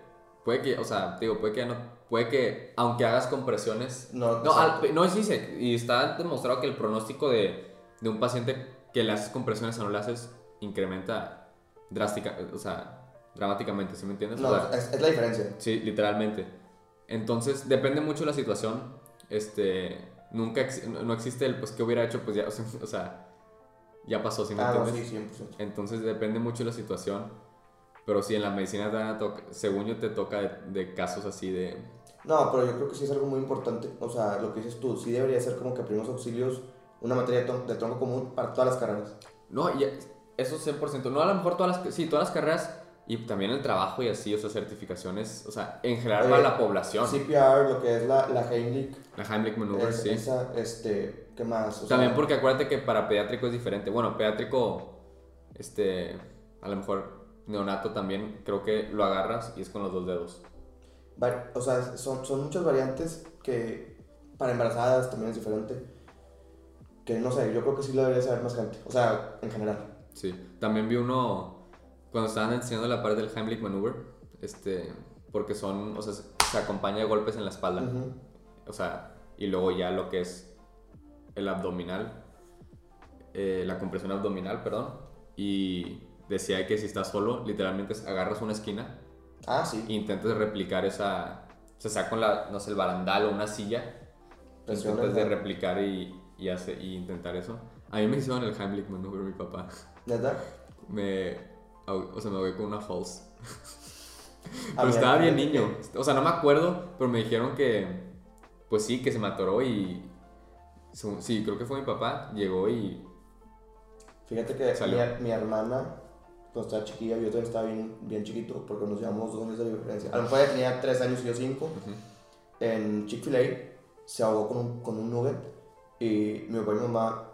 [0.44, 1.74] Puede que, o sea, te digo, puede que no.
[2.08, 4.10] Puede que, aunque hagas compresiones.
[4.12, 8.20] no, No, al- no, sí, sí, y está demostrado que el pronóstico de, de un
[8.20, 11.48] paciente que le haces compresiones o no le haces incrementa
[11.90, 13.02] drástica, o sea,
[13.34, 14.40] dramáticamente, ¿sí me entiendes?
[14.40, 15.54] No, O sea, es, es la diferencia.
[15.58, 16.46] Sí, literalmente.
[17.08, 18.94] Entonces, depende mucho de la situación.
[19.30, 19.98] Este,
[20.30, 22.20] nunca ex- no no existe el, pues, ¿qué hubiera hecho?
[22.24, 23.28] Pues ya, o sea,
[24.06, 25.08] ya pasó, ¿sí me Ah, no, entiendes?
[25.08, 25.56] sí, 100%.
[25.58, 27.30] Entonces, depende mucho de la situación.
[28.04, 30.94] Pero sí, en la medicina, te van a toca- según yo, te toca de, de
[30.94, 31.76] casos así de...
[32.24, 33.90] No, pero yo creo que sí es algo muy importante.
[34.00, 36.62] O sea, lo que dices tú, sí debería ser como que primeros auxilios
[37.00, 39.16] una materia de, de tronco común para todas las carreras.
[39.50, 39.84] No, y
[40.36, 41.10] eso 100%.
[41.10, 41.94] No, a lo mejor todas las...
[41.94, 45.78] Sí, todas las carreras y también el trabajo y así, o sea, certificaciones, o sea,
[45.82, 47.06] en general Oye, para la población.
[47.06, 50.10] CPR, lo que es la, la Heimlich, La Heimlich Maneuver, es- sí.
[50.10, 51.82] esa, este, ¿qué más?
[51.84, 53.90] O También sea, porque acuérdate que para pediátrico es diferente.
[53.90, 54.98] Bueno, pediátrico,
[55.54, 56.16] este,
[56.62, 60.42] a lo mejor neonato también, creo que lo agarras y es con los dos dedos.
[61.54, 63.96] O sea, son, son muchas variantes que
[64.36, 65.80] para embarazadas también es diferente.
[67.04, 68.78] Que no sé, yo creo que sí lo debería saber más gente.
[68.84, 69.78] O sea, en general.
[70.12, 70.34] Sí.
[70.58, 71.55] También vi uno
[72.10, 73.94] cuando estaban enseñando la parte del Heimlich Maneuver,
[74.40, 74.92] este,
[75.32, 77.82] porque son, o sea, se, acompaña de golpes en la espalda.
[77.82, 78.14] Ujú.
[78.66, 80.56] O sea, y luego ya lo que es
[81.34, 82.24] el abdominal,
[83.34, 84.94] eh, la compresión abdominal, perdón.
[85.36, 88.98] Y decía que si estás solo, literalmente agarras una esquina
[89.46, 89.84] Ah, sí.
[89.88, 93.46] e intentas replicar esa, o sea, sea con la, no sé, el barandal o una
[93.46, 93.94] silla,
[94.66, 97.58] intentas de replicar y, y, hace, y intentar eso.
[97.90, 99.68] A mí me hicieron el Heimlich Maneuver mi papá.
[100.06, 100.36] ¿Neta?
[100.88, 101.36] Me,
[101.86, 103.22] o sea, me ahogué con una Halls.
[104.76, 105.76] A Pero estaba bien niño.
[105.96, 107.86] O sea, no me acuerdo, pero me dijeron que,
[108.68, 110.02] pues sí, que se me atoró y...
[111.20, 113.04] Sí, creo que fue mi papá, llegó y...
[114.26, 114.98] Fíjate que Salió.
[115.18, 115.96] mi, mi hermana,
[116.52, 119.72] cuando estaba chiquilla, yo también estaba bien, bien chiquito, porque nos llevamos dos años de
[119.76, 120.10] diferencia.
[120.12, 121.66] A lo mejor ella tenía tres años y yo cinco.
[121.66, 121.94] Ujú.
[122.60, 125.36] En Chick-fil-A se ahogó con un, con un nugget
[126.00, 127.28] y mi papá y mi mamá,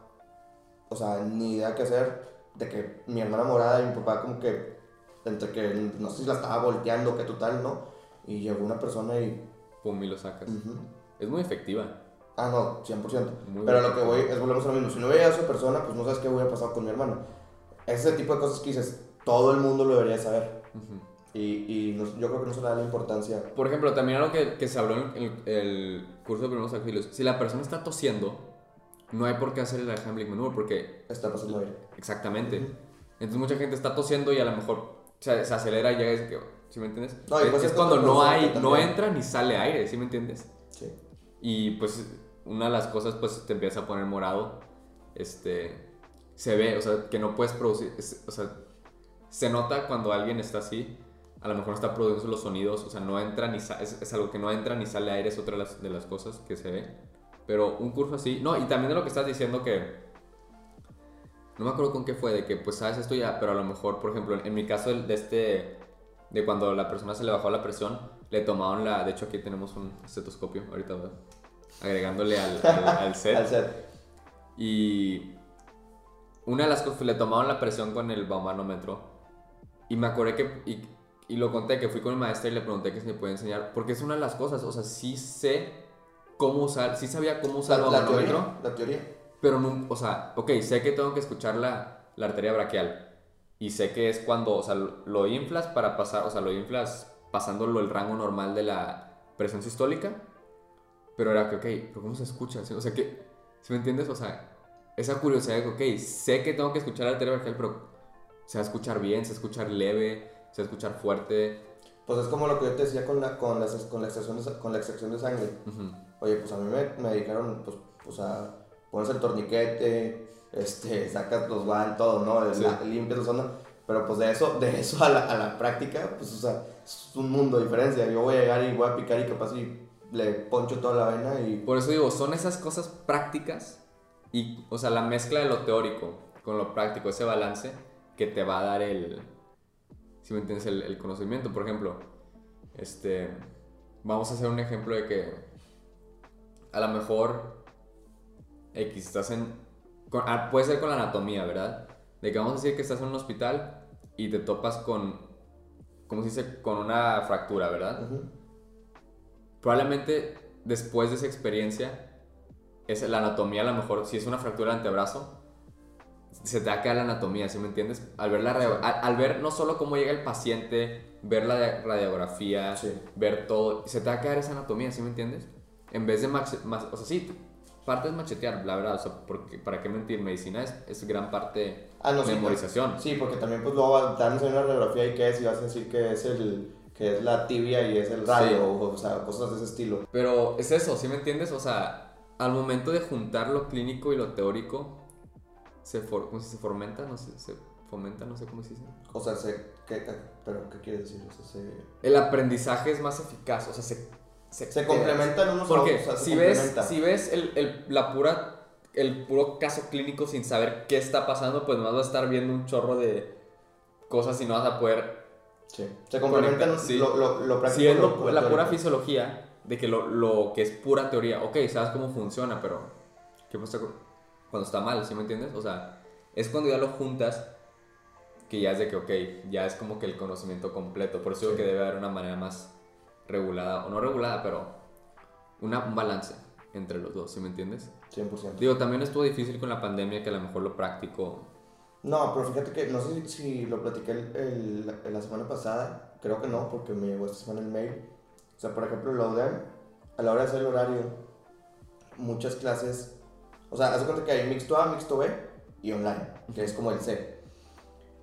[0.89, 4.39] o sea, ni idea qué hacer, de que mi hermana morada y mi papá como
[4.39, 4.77] que,
[5.25, 7.93] entre que no sé si la estaba volteando, que total, ¿no?
[8.27, 9.49] Y llegó una persona y...
[9.83, 10.49] Pum, y lo sacas.
[11.19, 12.03] Es muy efectiva.
[12.37, 13.31] Ah, no, 100%.
[13.49, 14.91] Muy Pero a lo que voy es volvemos a lo mismo.
[14.91, 17.19] Si no hubiera llegado esa persona, pues no sabes qué hubiera pasado con mi hermano.
[17.87, 20.63] Ese tipo de cosas que dices, todo el mundo lo debería saber.
[21.35, 23.43] Y, y no- yo creo que no se le da la importancia.
[23.57, 27.09] Por ejemplo, también algo que, que se habló en el, el curso de primeros auxilios.
[27.11, 28.39] Si la persona está tosiendo,
[29.13, 31.77] no hay por qué hacer el Heimlich Maneuver porque Está pasando aire.
[31.97, 32.59] Exactamente.
[32.59, 32.73] Ujú.
[33.21, 36.23] Entonces mucha gente está tosiendo y a lo mejor se, se acelera y ya es
[36.23, 36.39] que,
[36.71, 37.17] ¿sí me entiendes?
[37.29, 40.05] No, y es, pues es cuando no hay, no entra ni sale aire, ¿sí me
[40.05, 40.51] entiendes?
[40.71, 40.93] Sí.
[41.41, 42.05] Y pues
[42.45, 44.59] una de las cosas pues te empieza a poner morado,
[45.15, 45.89] este,
[46.35, 48.57] se ve, o sea, que no puedes producir, es- o sea,
[49.29, 50.99] se nota cuando alguien está así,
[51.41, 54.01] a lo mejor no está produciendo los sonidos, o sea, no entra ni sale, es,
[54.03, 56.39] es algo que no entra ni sale aire, es otra de las, de las cosas
[56.49, 57.12] que se ve.
[57.53, 59.95] Pero un curso así, no, y también de lo que estás diciendo que,
[61.59, 63.63] no me acuerdo con qué fue, de que pues sabes esto ya, pero a lo
[63.63, 65.79] mejor, por ejemplo, en, en mi caso de este,
[66.31, 69.05] de cuando la persona se le bajó la presión, le tomaron la.
[69.05, 71.11] De hecho, aquí tenemos un estetoscopio, ahorita veo,
[71.83, 73.37] agregándole al, al, al set.
[73.37, 73.87] Al set.
[74.57, 75.35] Y
[76.47, 78.99] una de las cosas, le tomaron la presión con el baumanómetro.
[79.91, 80.81] Y me acordé que, y,
[81.29, 83.33] y lo conté, que fui con mi maestra y le pregunté que si me puede
[83.35, 83.73] enseñar.
[83.75, 85.82] Porque es una de las cosas, o sea, sí sé
[86.37, 88.59] cómo usar, sí sabía cómo usar La, el la teoría.
[88.63, 89.17] La teoría.
[89.41, 93.09] Pero no, o sea, ok, sé que tengo que escuchar la, la arteria braquial.
[93.59, 97.13] Y sé que es cuando, o sea, lo, inflas para pasar, o sea, lo inflas
[97.31, 100.21] pasándolo el rango normal de la presión sistólica.
[101.17, 102.61] Pero era que, ok, pero ¿cómo se escucha?
[102.61, 103.23] O sea, que,
[103.61, 104.09] ¿sí me entiendes?
[104.09, 104.57] O sea,
[104.97, 107.89] esa curiosidad de que, ok, sé que tengo que escuchar la arteria braquial, pero
[108.47, 111.65] se va a escuchar bien, se va a escuchar leve, se va a escuchar fuerte.
[112.07, 114.43] Pues es como lo que yo te decía con la, con la, con la, extracción,
[114.43, 115.59] de, con la extracción de sangre.
[115.67, 115.93] Ujú.
[116.23, 118.55] Oye, pues a mí me, me dijeron, pues, o sea,
[118.93, 122.55] pones el torniquete, este, sacas los guantes, todo, ¿no?
[122.55, 122.65] Sí.
[122.85, 123.45] limpias la zona.
[123.89, 127.11] Pero pues de eso, de eso a la, a la práctica, pues, o sea, es
[127.17, 128.07] un mundo de diferencia.
[128.09, 131.17] Yo voy a llegar y voy a picar y capaz y le poncho toda la
[131.17, 131.57] vena y...
[131.57, 133.85] Por eso digo, son esas cosas prácticas
[134.31, 137.73] y, o sea, la mezcla de lo teórico con lo práctico, ese balance
[138.17, 139.21] que te va a dar el,
[140.21, 141.53] si me entiendes, el, el conocimiento.
[141.53, 141.97] Por ejemplo,
[142.77, 143.29] este,
[144.05, 145.52] vamos a hacer un ejemplo de que
[146.73, 147.65] a lo mejor
[148.75, 149.53] X, estás en,
[150.11, 151.89] con- ah, puede ser con la anatomía, ¿verdad?
[152.21, 155.21] De que vamos a decir que estás en un hospital y te topas con,
[156.07, 156.63] ¿cómo se dice?
[156.63, 158.09] Con una fractura, ¿verdad?
[159.61, 162.09] Probablemente después de esa experiencia,
[162.89, 165.39] es la anatomía a lo mejor, si es una fractura de antebrazo,
[166.43, 168.11] se te va a quedar la anatomía, ¿sí me entiendes?
[168.17, 172.75] Al ver, la al, al ver no solo cómo llega el paciente, ver la radiografía,
[172.77, 172.93] Sí.
[173.15, 175.49] ver todo, se te va a quedar esa anatomía, ¿sí me entiendes?
[175.93, 177.31] En vez de, mache- ma- o sea, sí,
[177.87, 180.21] parte es machetear, la verdad, o sea, porque, ¿para qué mentir?
[180.21, 182.99] Medicina es, es gran parte Ah, no, memorización.
[183.01, 185.45] Sí, porque también pues luego te van a enseñar una radiografía y qué es y
[185.45, 188.63] vas a decir que es el que es la tibia y es el radio, Sí.
[188.63, 190.07] o, o sea, cosas de ese estilo.
[190.13, 191.51] Pero es eso, ¿sí me entiendes?
[191.53, 194.99] O sea, al momento de juntar lo clínico y lo teórico,
[195.83, 197.55] se, for, ¿cómo se fomenta, no sé, se
[197.91, 198.83] fomenta, no sé cómo se dice.
[199.13, 200.07] O sea, se, ¿qué,
[200.45, 201.23] pero ¿qué quiere decir?
[201.29, 201.71] O sea, se,
[202.03, 204.09] El aprendizaje es más eficaz, o sea, se...
[204.53, 208.13] Se, se complementan unos Porque o sea, se si ves, si ves el, el- la
[208.13, 212.29] pura, el puro caso clínico sin saber qué está pasando, pues más vas a estar
[212.29, 213.35] viendo un chorro de
[214.09, 215.23] cosas y no vas a poder
[215.69, 215.89] Sí.
[216.11, 216.99] Se complementan Sí.
[216.99, 217.81] lo, lo, lo práctico.
[217.81, 221.57] Si es lo- la pura fisiología, de que lo, lo que es pura teoría, ok,
[221.71, 222.81] sabes cómo funciona, pero
[223.51, 223.93] ¿qué pasa cu-
[224.51, 225.03] cuando está mal?
[225.07, 225.55] ¿Sí me entiendes?
[225.55, 226.03] O sea,
[226.37, 227.49] es cuando ya lo juntas
[228.51, 229.11] que ya es de que, ok,
[229.51, 231.23] ya es como que el conocimiento completo.
[231.23, 231.57] Por eso digo Sí.
[231.63, 232.75] que debe haber una manera más
[233.33, 234.67] regulada, o no regulada, pero
[235.61, 236.35] una, un balance
[236.75, 237.91] entre los dos, ¿sí me entiendes?
[238.15, 238.55] 100%.
[238.59, 241.49] Digo, también estuvo difícil con la pandemia que a lo mejor lo práctico...
[242.03, 246.41] No, pero fíjate que no sé si, lo platiqué el, el- la semana pasada, creo
[246.41, 248.05] que no, porque me llegó esta semana el mail.
[248.57, 249.61] O sea, por ejemplo, la UDEM,
[250.19, 251.01] a la hora de hacer el horario,
[252.17, 253.19] muchas clases,
[253.71, 255.29] o sea, haz de cuenta que hay mixto A, mixto B
[255.83, 257.41] y online, que es como el C.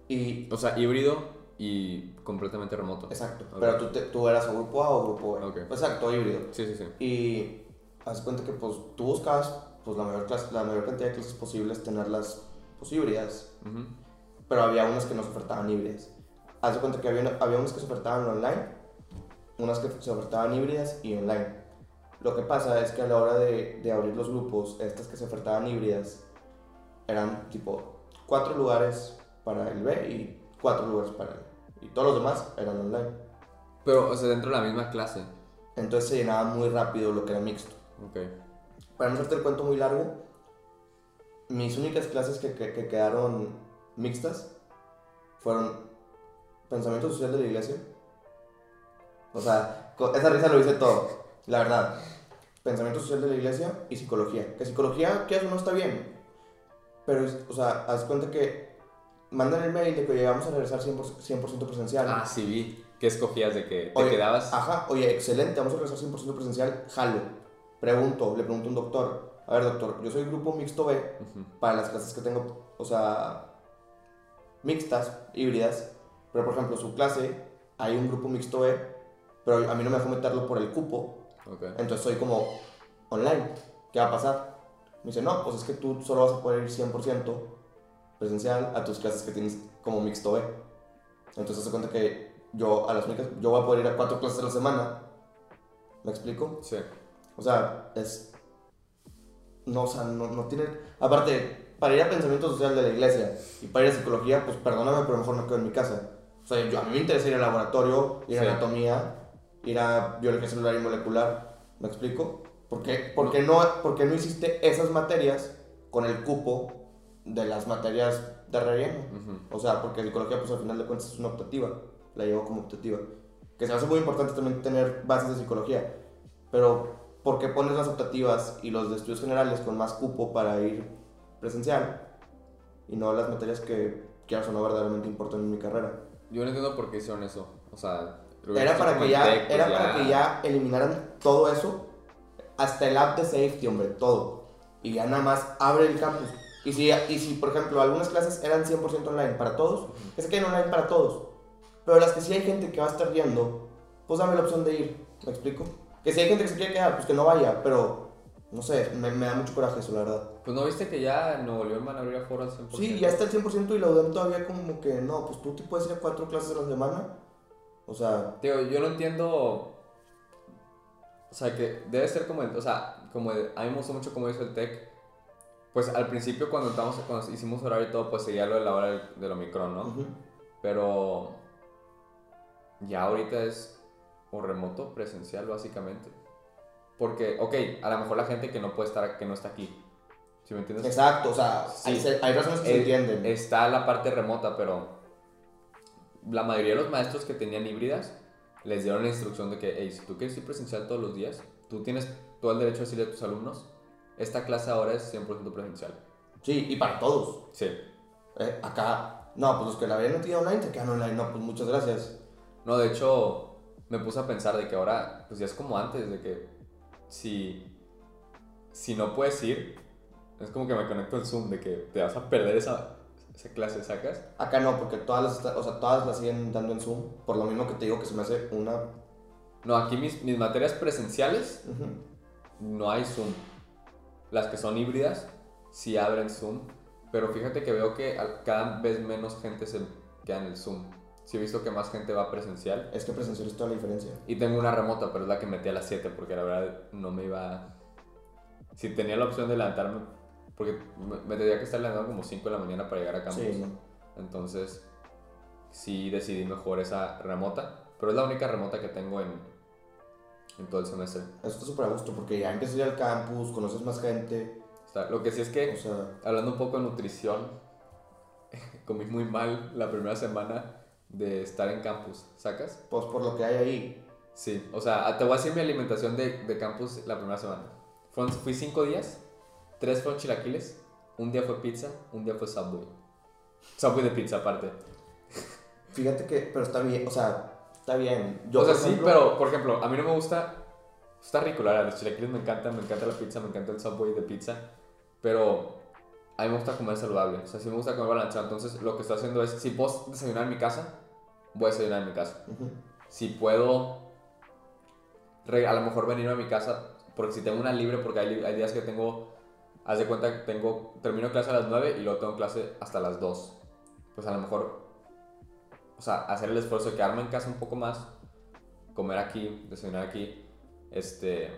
[0.09, 3.07] Y, O sea, híbrido y completamente remoto.
[3.07, 3.57] exacto, Ok.
[3.59, 5.45] pero tú, te- tú eras o grupo A o grupo B.
[5.45, 5.57] Ok.
[5.69, 6.39] Exacto, híbrido.
[6.51, 6.85] Sí, sí, sí.
[7.03, 7.61] Y
[8.05, 11.33] haz cuenta que pues tú buscabas pues, la, mayor clase, la mayor cantidad de clases
[11.33, 12.47] posibles, tenerlas
[12.79, 13.51] pues, híbridas.
[13.65, 13.85] Ujú.
[14.47, 16.09] pero había unas que no se ofertaban híbridas.
[16.61, 18.65] Haz de cuenta que había, había unas que se ofertaban online,
[19.59, 21.59] unas que se ofertaban híbridas y online.
[22.21, 25.17] Lo que pasa es que a la hora de, de abrir los grupos, estas que
[25.17, 26.23] se ofertaban híbridas
[27.07, 27.81] eran tipo
[28.27, 31.39] cuatro lugares para el B y cuatro lugares para el
[31.81, 33.09] Y todos los demás eran online.
[33.85, 35.23] Pero, o sea, dentro de la misma clase.
[35.75, 37.75] Entonces se llenaba muy rápido lo que era mixto.
[38.05, 38.19] Ok.
[38.97, 40.23] Para no hacerte el cuento muy largo,
[41.47, 43.49] mis únicas clases que, que- que quedaron
[43.95, 44.51] mixtas
[45.39, 45.89] fueron
[46.69, 47.75] pensamiento social de la iglesia.
[49.33, 51.07] O sea, esa risa lo hice todo,
[51.47, 51.95] la verdad.
[52.63, 54.55] Pensamiento social de la iglesia y psicología.
[54.57, 56.19] Que psicología, que eso no está bien.
[57.05, 58.68] Pero, o sea, haz cuenta que
[59.31, 62.05] mandan el mail de que llegamos a regresar 100%, 100% presencial.
[62.07, 62.85] Ah, sí vi.
[62.99, 63.53] ¿Qué escogías?
[63.55, 64.53] ¿De que te Oye, quedabas?
[64.53, 67.21] Ajá, oye, excelente, vamos a regresar 100% presencial, jalo.
[67.79, 71.45] Pregunto, le pregunto a un doctor, a ver doctor, yo soy grupo mixto B Ujú.
[71.61, 73.45] para las clases que tengo, o sea,
[74.63, 75.91] mixtas, híbridas,
[76.33, 77.41] pero por ejemplo, su clase,
[77.77, 78.77] hay un grupo mixto B,
[79.45, 81.63] pero a mí no me dejó meterlo por el cupo, Ok.
[81.77, 82.59] entonces soy como
[83.09, 83.53] online,
[83.93, 84.57] ¿qué va a pasar?
[85.03, 87.33] Me dice, no, pues es que tú solo vas a poder ir 100%
[88.19, 90.41] presencial a tus clases que tienes como mixto B.
[91.35, 94.19] Entonces se cuenta que yo a las únicas, yo voy a poder ir a cuatro
[94.19, 95.01] clases a la semana.
[96.03, 96.59] ¿Me explico?
[96.61, 96.77] Sí.
[97.37, 98.33] O sea, es...
[99.65, 100.65] No, o sea, no, no tiene...
[100.99, 104.57] Aparte, para ir a pensamiento social de la iglesia y para ir a psicología, pues
[104.57, 106.11] perdóname, pero mejor me quedo en mi casa.
[106.43, 108.47] O sea, yo, a mí me interesa ir al laboratorio, ir a Sí.
[108.47, 109.15] anatomía,
[109.63, 111.59] ir a biología celular y molecular.
[111.79, 112.43] ¿Me explico?
[112.69, 115.55] ¿Por qué, por qué no, por qué no hiciste esas materias
[115.91, 116.78] con el cupo
[117.33, 118.99] de las materias de relleno?
[118.99, 119.55] Ujú.
[119.55, 121.69] O sea, porque psicología, pues al final de cuentas es una optativa.
[122.15, 122.99] La llevo como optativa.
[123.57, 125.95] Que se me hace muy importante también tener bases de psicología.
[126.51, 130.59] Pero, ¿por qué pones las optativas y los de estudios generales con más cupo para
[130.61, 130.83] ir
[131.39, 132.01] presencial?
[132.87, 136.01] Y no las materias que, quieras o no, verdaderamente importan en mi carrera.
[136.31, 137.47] Yo no entiendo por qué hicieron eso.
[137.71, 138.21] O sea,
[138.55, 141.85] Era para que ya, Tech, pues era para que ya eliminaran todo eso.
[142.57, 144.49] Hasta el app de safety, hombre, todo.
[144.81, 146.29] Y ya nada más abre el campus.
[146.65, 150.29] Y si, y si, por ejemplo, algunas clases eran 100% online para todos, que se
[150.29, 151.23] queden online para todos.
[151.85, 153.67] Pero las que sí hay gente que va a estar yendo,
[154.07, 155.05] pues dame la opción de ir.
[155.25, 155.63] ¿Me explico?
[156.03, 157.61] Que si hay gente que se quiere quedar, pues que no vaya.
[157.63, 158.09] Pero,
[158.51, 160.29] no sé, me, me da mucho coraje eso, la verdad.
[160.43, 162.75] Pues no viste que ya Nuevo León van a abrir aforo al 100%.
[162.77, 165.63] Sí, ya está el 100% y la UDEM todavía como que no, pues tú te
[165.63, 167.15] puedes ir a cuatro clases a la semana.
[167.87, 169.75] O sea, Digo, yo no entiendo.
[171.31, 172.43] O sea, que debe ser como.
[172.43, 173.31] el- O sea, como.
[173.31, 174.88] el- a mí me gustó mucho como hizo el tech.
[175.73, 178.73] Pues al principio, cuando, entramos, cuando hicimos horario y todo, pues seguía lo de la
[178.75, 179.81] hora del, del Omicron, ¿no?
[179.83, 180.05] ujú.
[180.61, 181.31] Pero.
[182.81, 183.79] Ya ahorita es.
[184.31, 186.09] O remoto, presencial, básicamente.
[186.97, 189.73] Porque, ok, a lo mejor la gente que no puede estar, que no está aquí.
[190.43, 190.85] ¿Sí me entiendes?
[190.87, 191.89] exacto, o sea, Sí.
[192.07, 193.25] hay, hay razones que se Eh, entienden.
[193.25, 194.99] Está la parte remota, pero
[196.29, 198.15] la mayoría de los maestros que tenían híbridas
[198.63, 201.41] les dieron la instrucción de que, hey, si tú quieres ir presencial todos los días,
[201.69, 202.07] tú tienes
[202.41, 203.69] todo el derecho a decirle a tus alumnos,
[204.19, 205.93] esta clase ahora es 100% presencial.
[206.43, 207.45] Sí, y para todos.
[207.53, 207.65] Sí.
[208.37, 211.13] Eh, acá, no, pues los que la habían metido online se quedan online.
[211.13, 212.19] No, pues muchas gracias.
[212.65, 213.55] No, de hecho,
[213.87, 216.49] me puse a pensar de que ahora, pues ya es como antes, de que
[217.07, 217.65] si,
[218.71, 219.79] si no puedes ir,
[220.39, 222.97] es como que me conecto al Zoom, de que te vas a perder esa,
[223.33, 224.21] esa clase, ¿sacas?
[224.37, 227.03] Acá no, porque todas las, o sea, todas las siguen dando en Zoom.
[227.25, 228.81] Por lo mismo que te digo que se me hace una.
[229.63, 231.65] No, aquí mis, mis materias presenciales
[232.59, 233.27] no hay Zoom.
[234.31, 235.27] Las que son híbridas
[235.71, 236.67] sí abren Zoom,
[237.11, 239.81] pero fíjate que veo que cada vez menos gente se
[240.25, 240.89] queda en el Zoom.
[241.25, 244.11] Sí he visto que más gente va presencial Es que presencial es toda la diferencia.
[244.25, 246.79] y tengo una remota, pero es la que metí a las 7 porque la verdad
[246.91, 247.75] no me iba...
[248.75, 250.01] Si tenía la opción de levantarme,
[250.55, 253.43] porque me, tendría que estar levantando como 5 de la mañana para llegar a campus.
[253.43, 253.65] Sí.
[254.17, 254.85] Entonces
[255.71, 259.39] sí decidí mejor esa remota, pero es la única remota que tengo en,
[260.59, 261.23] en todo el semestre.
[261.39, 264.61] Eso está súper a gusto porque ya empiezas a ir al campus, conoces más gente.
[264.85, 265.73] Está- lo que sí es que...
[265.73, 267.47] O sea, Hablando un poco de nutrición,
[268.85, 270.75] comí muy mal la primera semana
[271.09, 272.83] de estar en campus, ¿sacas?
[272.89, 274.05] pues por lo que hay ahí.
[274.33, 277.63] Sí, o sea, te voy a decir mi alimentación de, de campus la primera semana.
[278.11, 279.19] Fueron, fui cinco días,
[279.79, 280.79] tres fueron chilaquiles,
[281.17, 282.87] un día fue pizza, un día fue Subway.
[283.77, 284.71] Subway de pizza aparte.
[285.91, 287.48] Fíjate que, pero está bien, o sea,
[287.89, 288.39] está bien.
[288.51, 290.53] Yo, o sea, sí, pero por ejemplo, a mí no me gusta,
[291.19, 293.79] está rico, la verdad, los chilaquiles me encantan, me encanta la pizza, me encanta el
[293.79, 294.55] Subway de pizza,
[295.21, 295.79] pero
[296.37, 298.95] a mí me gusta comer saludable, o sea, sí me gusta comer balanceado, entonces lo
[298.95, 300.99] que estoy haciendo es, si puedo desayunar en mi casa,
[301.55, 302.45] voy a desayunar en mi casa.
[303.07, 303.97] Si puedo,
[305.47, 308.55] a lo mejor venir a mi casa, porque si tengo una libre, porque hay, hay
[308.55, 309.33] días que tengo,
[309.83, 312.99] haz de cuenta que tengo, termino clase a las 9 y luego tengo clase hasta
[312.99, 313.57] las 2.
[314.13, 314.88] Pues a lo mejor,
[315.99, 318.07] o sea, hacer el esfuerzo de quedarme en casa un poco más,
[318.95, 320.45] comer aquí, desayunar aquí,
[320.91, 321.51] este,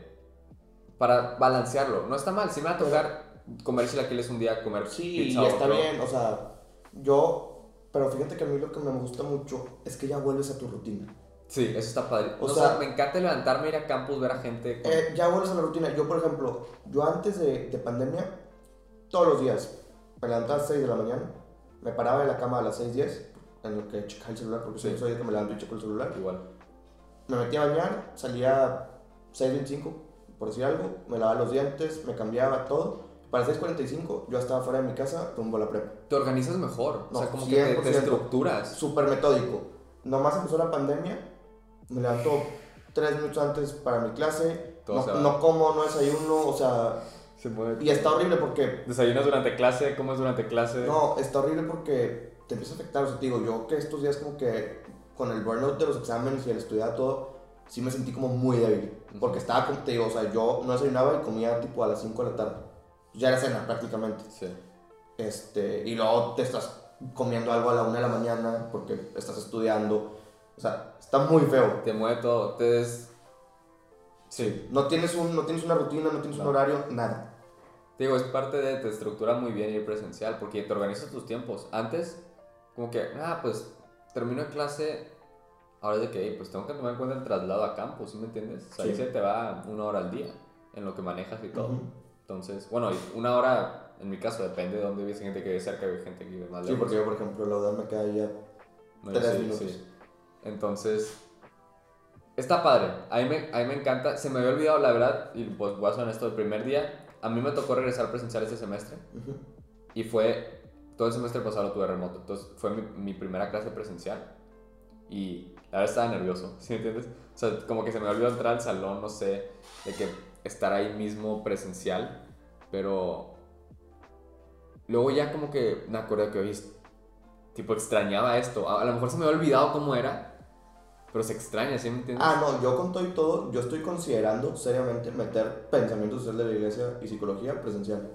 [0.98, 2.08] para balancearlo.
[2.08, 3.32] No está mal, si me va a tocar
[3.64, 5.76] comer chilaquiles un día, comer Sí, pizza y está otro.
[5.78, 6.54] bien, o sea,
[6.94, 10.52] yo, pero fíjate que a mí lo que me gusta mucho es que ya vuelves
[10.52, 11.08] a tu rutina.
[11.48, 12.32] Sí, eso está padre.
[12.40, 14.82] O O, sea- sea, me encanta levantarme, ir a campus, ver a gente.
[14.82, 15.94] con- Eh, ya vuelves a la rutina.
[15.96, 18.26] Yo, por ejemplo, yo antes de, de pandemia,
[19.10, 19.78] todos los días,
[20.22, 21.30] me levantaba a las 6 de la mañana,
[21.82, 23.31] me paraba de la cama a las 6.10,
[23.64, 24.96] en lo que checaba el celular, porque Sí.
[24.98, 26.14] soy el que me levanto y checo el celular.
[26.18, 26.42] Igual.
[27.28, 28.90] Me metía a bañar, salía
[29.34, 29.94] 6.25,
[30.40, 33.10] por decir algo, me lavaba los dientes, me cambiaba todo.
[33.30, 35.90] Para 6.45 yo estaba fuera de mi casa rumbo a la prepa.
[36.10, 37.08] Te organizas mejor.
[37.12, 37.98] No, o sea, como que te, te 100%.
[38.00, 38.72] estructuras.
[38.74, 39.62] Súper metódico.
[40.04, 41.18] Nomás empezó la pandemia,
[41.90, 42.30] me levanto
[42.94, 47.02] 3 minutos antes para mi clase, no, no como, no desayuno, o sea...
[47.38, 47.84] Se mueve.
[47.84, 48.84] Y está horrible porque...
[48.86, 50.86] Desayunas durante clase, comes durante clase.
[50.86, 53.04] No, está horrible porque te empieza a afectar.
[53.06, 54.82] O sea, te digo, yo que estos días como que
[55.16, 57.36] con el burnout de los exámenes y el estudiar todo,
[57.68, 58.92] sí me sentí como muy débil.
[59.22, 62.02] Porque estaba, como te digo, o sea, yo no desayunaba y comía tipo a las
[62.02, 62.56] 5 de la tarde.
[63.14, 64.24] Ya era cena prácticamente.
[64.30, 64.54] Sí.
[65.18, 66.78] Este, y luego te estás
[67.14, 70.18] comiendo algo a la 1 de la mañana porque estás estudiando.
[70.58, 71.82] O sea, está muy feo.
[71.86, 72.56] Te mueve todo.
[72.56, 73.12] Te des...
[74.28, 74.68] Sí.
[74.72, 76.44] No tienes, un, no tienes una rutina, no tienes No.
[76.44, 77.34] un horario, nada.
[77.98, 78.78] Te digo, es parte de...
[78.78, 81.68] Te estructura muy bien ir presencial porque te organizas tus tiempos.
[81.72, 82.18] Antes,
[82.76, 83.74] como que, ah, pues
[84.14, 85.10] termino clase
[85.84, 88.16] Ahora es de que, pues tengo que tomar en cuenta el traslado a campo, ¿sí
[88.20, 88.68] me entiendes?
[88.72, 88.98] O sea, ahí Sí.
[88.98, 90.28] se te va una hora al día
[90.76, 91.70] en lo que manejas y todo.
[91.70, 91.82] Ujú.
[92.22, 95.20] Entonces, bueno, y una hora, en mi caso, depende de dónde vives.
[95.20, 96.80] Gente que vive cerca, hay gente que vive más Sí, lejos.
[96.84, 98.30] porque yo, por ejemplo, la UDAM me queda ya
[99.12, 99.58] tres sí, minutos.
[99.60, 99.88] sí.
[100.44, 101.18] Entonces,
[102.38, 102.92] está padre.
[103.10, 104.18] A mí, me, a mí me encanta.
[104.18, 107.08] Se me había olvidado, la verdad, y pues voy a ser honesto, el primer día,
[107.24, 108.98] a mí me tocó regresar presencial este semestre.
[109.16, 109.36] Ujú.
[109.96, 110.61] Y fue,
[111.02, 112.20] todo el semestre pasado tuve remoto.
[112.20, 114.36] Entonces, fue mi, mi primera clase presencial.
[115.10, 117.08] Y la verdad estaba nervioso, ¿sí entiendes?
[117.34, 119.50] O sea, como que se me olvidó entrar al salón, no sé,
[119.84, 120.08] de que
[120.44, 122.24] estar ahí mismo presencial.
[122.70, 123.34] Pero
[124.88, 126.56] luego ya como que me acordé que hoy,
[127.56, 128.70] tipo, extrañaba esto.
[128.70, 130.38] A, a lo mejor se me había olvidado cómo era,
[131.12, 132.24] pero se extraña, ¿sí me entiendes?
[132.30, 136.46] Ah, no, yo con todo y todo, yo estoy considerando seriamente meter pensamiento social de
[136.46, 138.14] la iglesia y psicología presencial.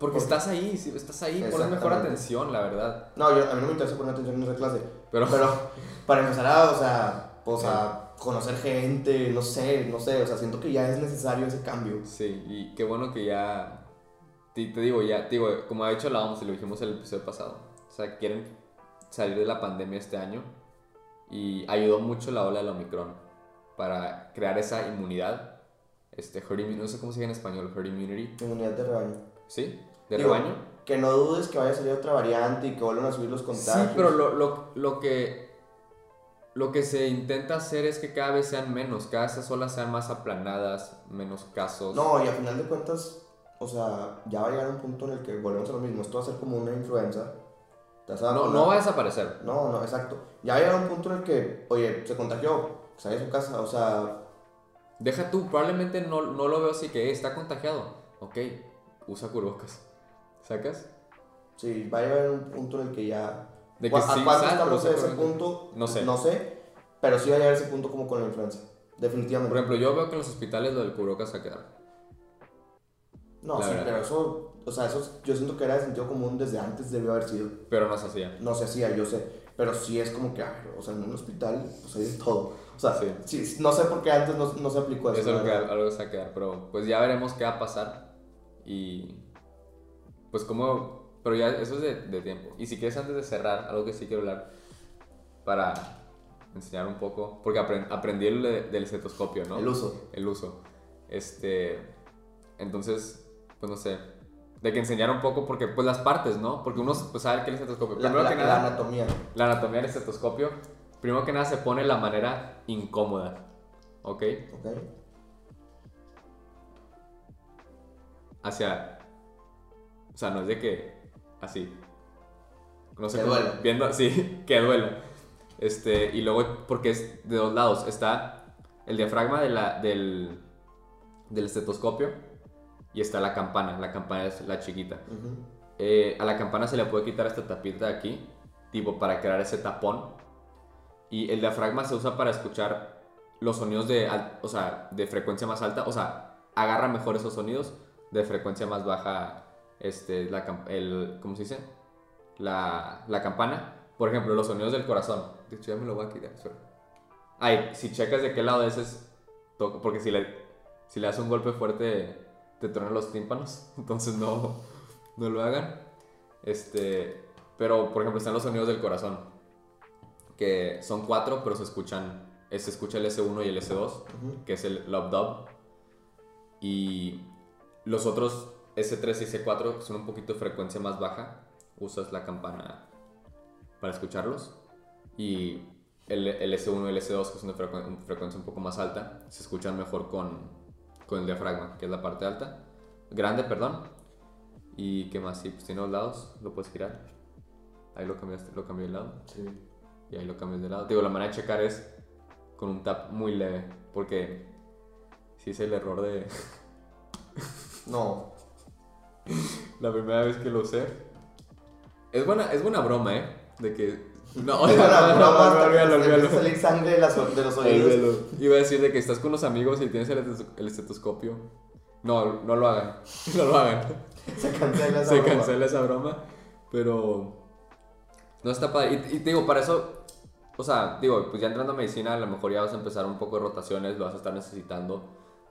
[0.00, 3.08] Porque ¿por estás ahí, sí, estás ahí, pones mejor atención, la verdad.
[3.16, 4.80] No, yo, a mí no me interesa poner atención en esa clase.
[5.12, 5.52] Pero, Pero
[6.06, 10.38] para empezar a, o sea, pues a conocer gente, no sé, no sé, o sea,
[10.38, 12.00] siento que ya es necesario ese cambio.
[12.04, 13.86] Sí, y qué bueno que ya.
[14.54, 16.92] Te, te digo, ya, te digo, como ha dicho la OMS y lo dijimos el
[16.94, 17.58] episodio pasado.
[17.86, 18.56] O sea, quieren
[19.10, 20.42] salir de la pandemia este año.
[21.30, 23.14] Y ayudó mucho la ola del Omicron
[23.76, 25.60] para crear esa inmunidad.
[26.12, 28.42] Este, herd immunity, no sé cómo se dice en español, herd immunity.
[28.42, 29.16] Inmunidad de rebaño.
[29.46, 29.78] ¿Sí?
[30.10, 30.54] ¿De Digo, rebaño?
[30.84, 33.42] Que no dudes que vaya a salir otra variante y que vuelvan a subir los
[33.42, 33.86] contagios.
[33.88, 35.48] Sí, pero lo, lo, lo que.
[36.54, 39.72] Lo que se intenta hacer es que cada vez sean menos, cada vez esas olas
[39.72, 41.94] sean más aplanadas, menos casos.
[41.94, 43.24] No, y a final de cuentas,
[43.60, 46.02] o sea, ya va a llegar un punto en el que volvemos a lo mismo.
[46.02, 47.34] Esto va a ser como una influenza.
[48.04, 49.42] ¿Te vas a no, no va a desaparecer.
[49.44, 50.16] No, no, exacto.
[50.42, 53.30] Ya va a llegar un punto en el que, oye, se contagió, sale de su
[53.30, 54.16] casa, o sea,
[54.98, 57.94] Deja tú, probablemente no, no lo veo así que "Eh, está contagiado.
[58.20, 58.36] Ok,
[59.06, 59.80] usa cubrebocas.
[60.50, 60.86] ¿Sacas?
[61.56, 63.48] sí, va a llegar un punto en el que ya...
[63.78, 65.70] De que ¿A sí, cuánto sal, estamos en ese punto?
[65.76, 66.04] No sé.
[66.04, 66.58] No sé,
[67.00, 68.58] pero sí va a llegar ese punto como con la influenza.
[68.98, 69.48] Definitivamente.
[69.50, 71.78] Por ejemplo, yo veo que en los hospitales lo del cubrebocas a quedar.
[73.42, 73.84] no, la sí, verdad.
[73.86, 77.12] pero eso, o sea, eso yo siento que era de sentido común desde antes debió
[77.12, 77.48] haber sido.
[77.70, 78.36] Pero no se hacía.
[78.40, 79.24] No se hacía, yo sé,
[79.56, 82.54] pero sí es como que, ay, o sea, en un hospital, pues hay de todo.
[82.74, 83.46] O sea, Sí.
[83.46, 85.20] sí, no sé por qué antes no, no se aplicó eso.
[85.20, 86.30] Eso es lo que algo se va a quedar.
[86.34, 88.10] Pero pues ya veremos qué va a pasar.
[88.66, 89.19] Y
[90.30, 91.00] pues como...
[91.22, 92.54] Pero ya eso es de, de tiempo.
[92.58, 94.52] Y si quieres antes de cerrar, algo que sí quiero hablar
[95.44, 95.74] para
[96.54, 97.40] enseñar un poco.
[97.44, 99.58] Porque apren- aprendí el de- del estetoscopio, ¿no?
[99.58, 100.08] El uso.
[100.12, 100.62] el uso.
[101.08, 101.78] Este,
[102.58, 103.26] entonces,
[103.58, 103.98] pues no sé,
[104.62, 106.62] de que enseñar un poco, porque pues las partes, ¿no?
[106.64, 109.06] Porque uno pues, sabe que el estetoscopio, La, primero la- que la nada, anatomía.
[109.34, 110.50] la anatomía del estetoscopio,
[111.02, 113.46] primero que nada se pone la manera incómoda,
[114.02, 114.22] ¿ok?
[114.54, 114.66] ¿Ok?
[118.42, 118.98] Hacia,
[120.20, 120.94] sea, no es de que,
[121.40, 121.72] así,
[122.98, 123.60] no sé Que cómo- duela.
[123.62, 124.98] viendo, sí, que duela.
[125.58, 128.54] Este, y luego, porque es de dos lados, está
[128.86, 130.40] el diafragma de la, del,
[131.28, 132.10] del estetoscopio
[132.94, 134.98] y está la campana, la campana es la chiquita.
[135.78, 138.26] Eh, a la campana se le puede quitar esta tapita de aquí,
[138.72, 140.14] tipo para crear ese tapón.
[141.10, 143.00] Y el diafragma se usa para escuchar
[143.40, 144.08] los sonidos de,
[144.42, 147.74] o sea, de frecuencia más alta, o sea, agarra mejor esos sonidos
[148.10, 149.44] de frecuencia más baja,
[149.80, 151.58] este, la, el, ¿cómo se dice?
[152.38, 153.76] La, la campana.
[153.98, 155.32] Por ejemplo, los sonidos del corazón.
[155.50, 156.30] De hecho, ya me lo voy a quitar.
[157.38, 159.10] Ay, si checas de qué lado ese es,
[159.58, 160.26] toca- porque si le,
[160.88, 162.16] si le das un golpe fuerte,
[162.60, 163.72] te tronan los tímpanos.
[163.76, 164.56] Entonces no,
[165.16, 165.80] no lo hagan.
[166.42, 167.22] Este,
[167.58, 169.18] pero por ejemplo están los sonidos del corazón,
[170.38, 174.44] que son cuatro, pero se escuchan, se escucha el S1 y el S2, Ujú.
[174.46, 175.36] que es el love dub.
[176.62, 177.20] Y
[177.84, 181.42] los otros S3 y S4 que son un poquito de frecuencia más baja,
[181.78, 182.86] usas la campana
[183.80, 184.56] para escucharlos.
[185.16, 185.62] Y
[186.06, 189.20] el, el S1 y el S2, que son de frecuen- frecuencia un poco más alta,
[189.28, 190.50] se escuchan mejor con,
[191.06, 192.64] con el diafragma, que es la parte alta.
[193.10, 193.82] Grande, perdón.
[194.76, 195.40] ¿Y qué más?
[195.40, 197.06] Sí, pues tiene dos lados, lo puedes girar.
[197.96, 199.12] Ahí lo cambiaste, lo cambié de lado.
[199.26, 199.44] Sí.
[200.10, 200.86] Y ahí lo cambias de lado.
[200.86, 201.94] Digo, la manera de checar es
[202.56, 204.46] con un tap muy leve, porque
[205.38, 206.26] si es el error de
[207.86, 208.32] No.
[209.80, 210.86] la primera vez que lo usé.
[212.12, 213.36] Es buena, es buena broma, ¿eh?
[213.58, 214.10] De que...
[214.36, 216.30] No, Es una broma hasta que olvídalo, te empieza a olvídalo.
[216.42, 218.16] salir sangre de, las- de los oídos.
[218.38, 221.34] Iba a decir de que estás con los amigos y tienes el estetoscopio.
[222.02, 222.96] No, no lo hagan.
[223.36, 223.82] No lo hagan.
[224.38, 225.34] Se cancela esa Se broma.
[225.36, 226.24] cancela esa broma.
[226.70, 227.36] Pero.
[228.42, 229.04] No está padre.
[229.10, 230.04] Y, y te digo, para eso.
[230.56, 233.06] O sea, digo, pues ya entrando a medicina, a lo mejor ya vas a empezar
[233.06, 235.02] un poco de rotaciones, lo vas a estar necesitando.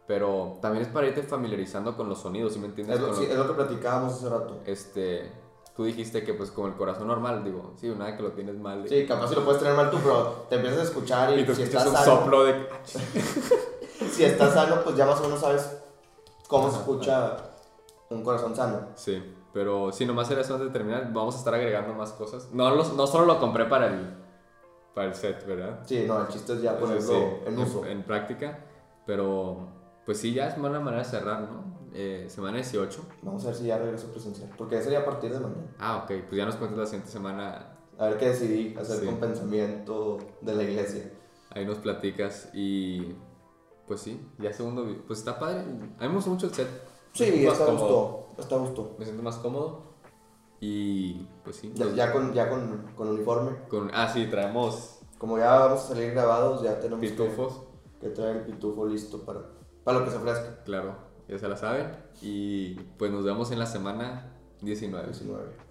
[0.10, 2.95] Pero también es para irte familiarizando con los sonidos, ¿sí me entiendes?
[2.95, 4.57] Es lo, Con sí, es lo que platicábamos hace rato.
[4.66, 5.32] este.
[5.76, 8.57] tú dijiste que pues como el corazón normal, digo, sí, una vez que lo tienes
[8.57, 8.82] mal.
[8.82, 11.41] de- Sí, capaz si lo puedes tener mal tú, pero te empiezas a escuchar y,
[11.41, 12.68] y tú si estás un sano, soplo de...
[14.12, 15.78] si estás sano, pues ya más o menos sabes
[16.47, 17.38] cómo se Ajá, escucha
[18.10, 18.88] un corazón sano.
[18.95, 21.03] Sí, pero sí, nomás era eso antes de terminar.
[21.14, 22.49] Vamos a estar agregando más cosas.
[22.51, 24.18] No, los- no solo lo compré para el,
[24.95, 25.82] para el set, ¿verdad?
[25.86, 27.86] Sí, no, el chiste es ya ponerlo sí, en uso.
[27.86, 28.66] En, práctica.
[29.05, 29.78] Pero,
[30.10, 31.64] pues sí, ya es buena manera de cerrar, ¿no?
[31.93, 32.99] Eh, semana 18.
[33.22, 35.68] Vamos a ver si ya regreso presencial, porque eso sería a partir de mañana.
[35.78, 37.78] Ah, ok, pues ya nos cuentas la siguiente semana.
[37.99, 39.05] A ver qué decidí hacer Sí.
[39.05, 41.12] con pensamiento de la iglesia.
[41.51, 43.14] Ahí nos platicas y.
[43.88, 44.84] Pues sí, ya segundo.
[44.84, 45.60] vi- Pues está padre.
[45.60, 46.68] A mí me gustó mucho el set.
[47.14, 48.95] Sí, está gusto, está gusto.
[48.97, 49.84] Me siento más cómodo.
[50.60, 51.72] Y pues sí.
[51.76, 53.51] Ya, ya con, ya con, con uniforme.
[53.70, 57.62] con- ah, sí, traemos Como ya vamos a salir grabados, ya tenemos que- pitufos.
[58.01, 59.41] que, traer el pitufo listo para,
[59.84, 60.63] para lo que se ofrezca.
[60.63, 60.95] Claro,
[61.27, 61.91] ya se la saben.
[62.21, 65.07] Y pues nos vemos en la semana 19.
[65.07, 65.68] 19.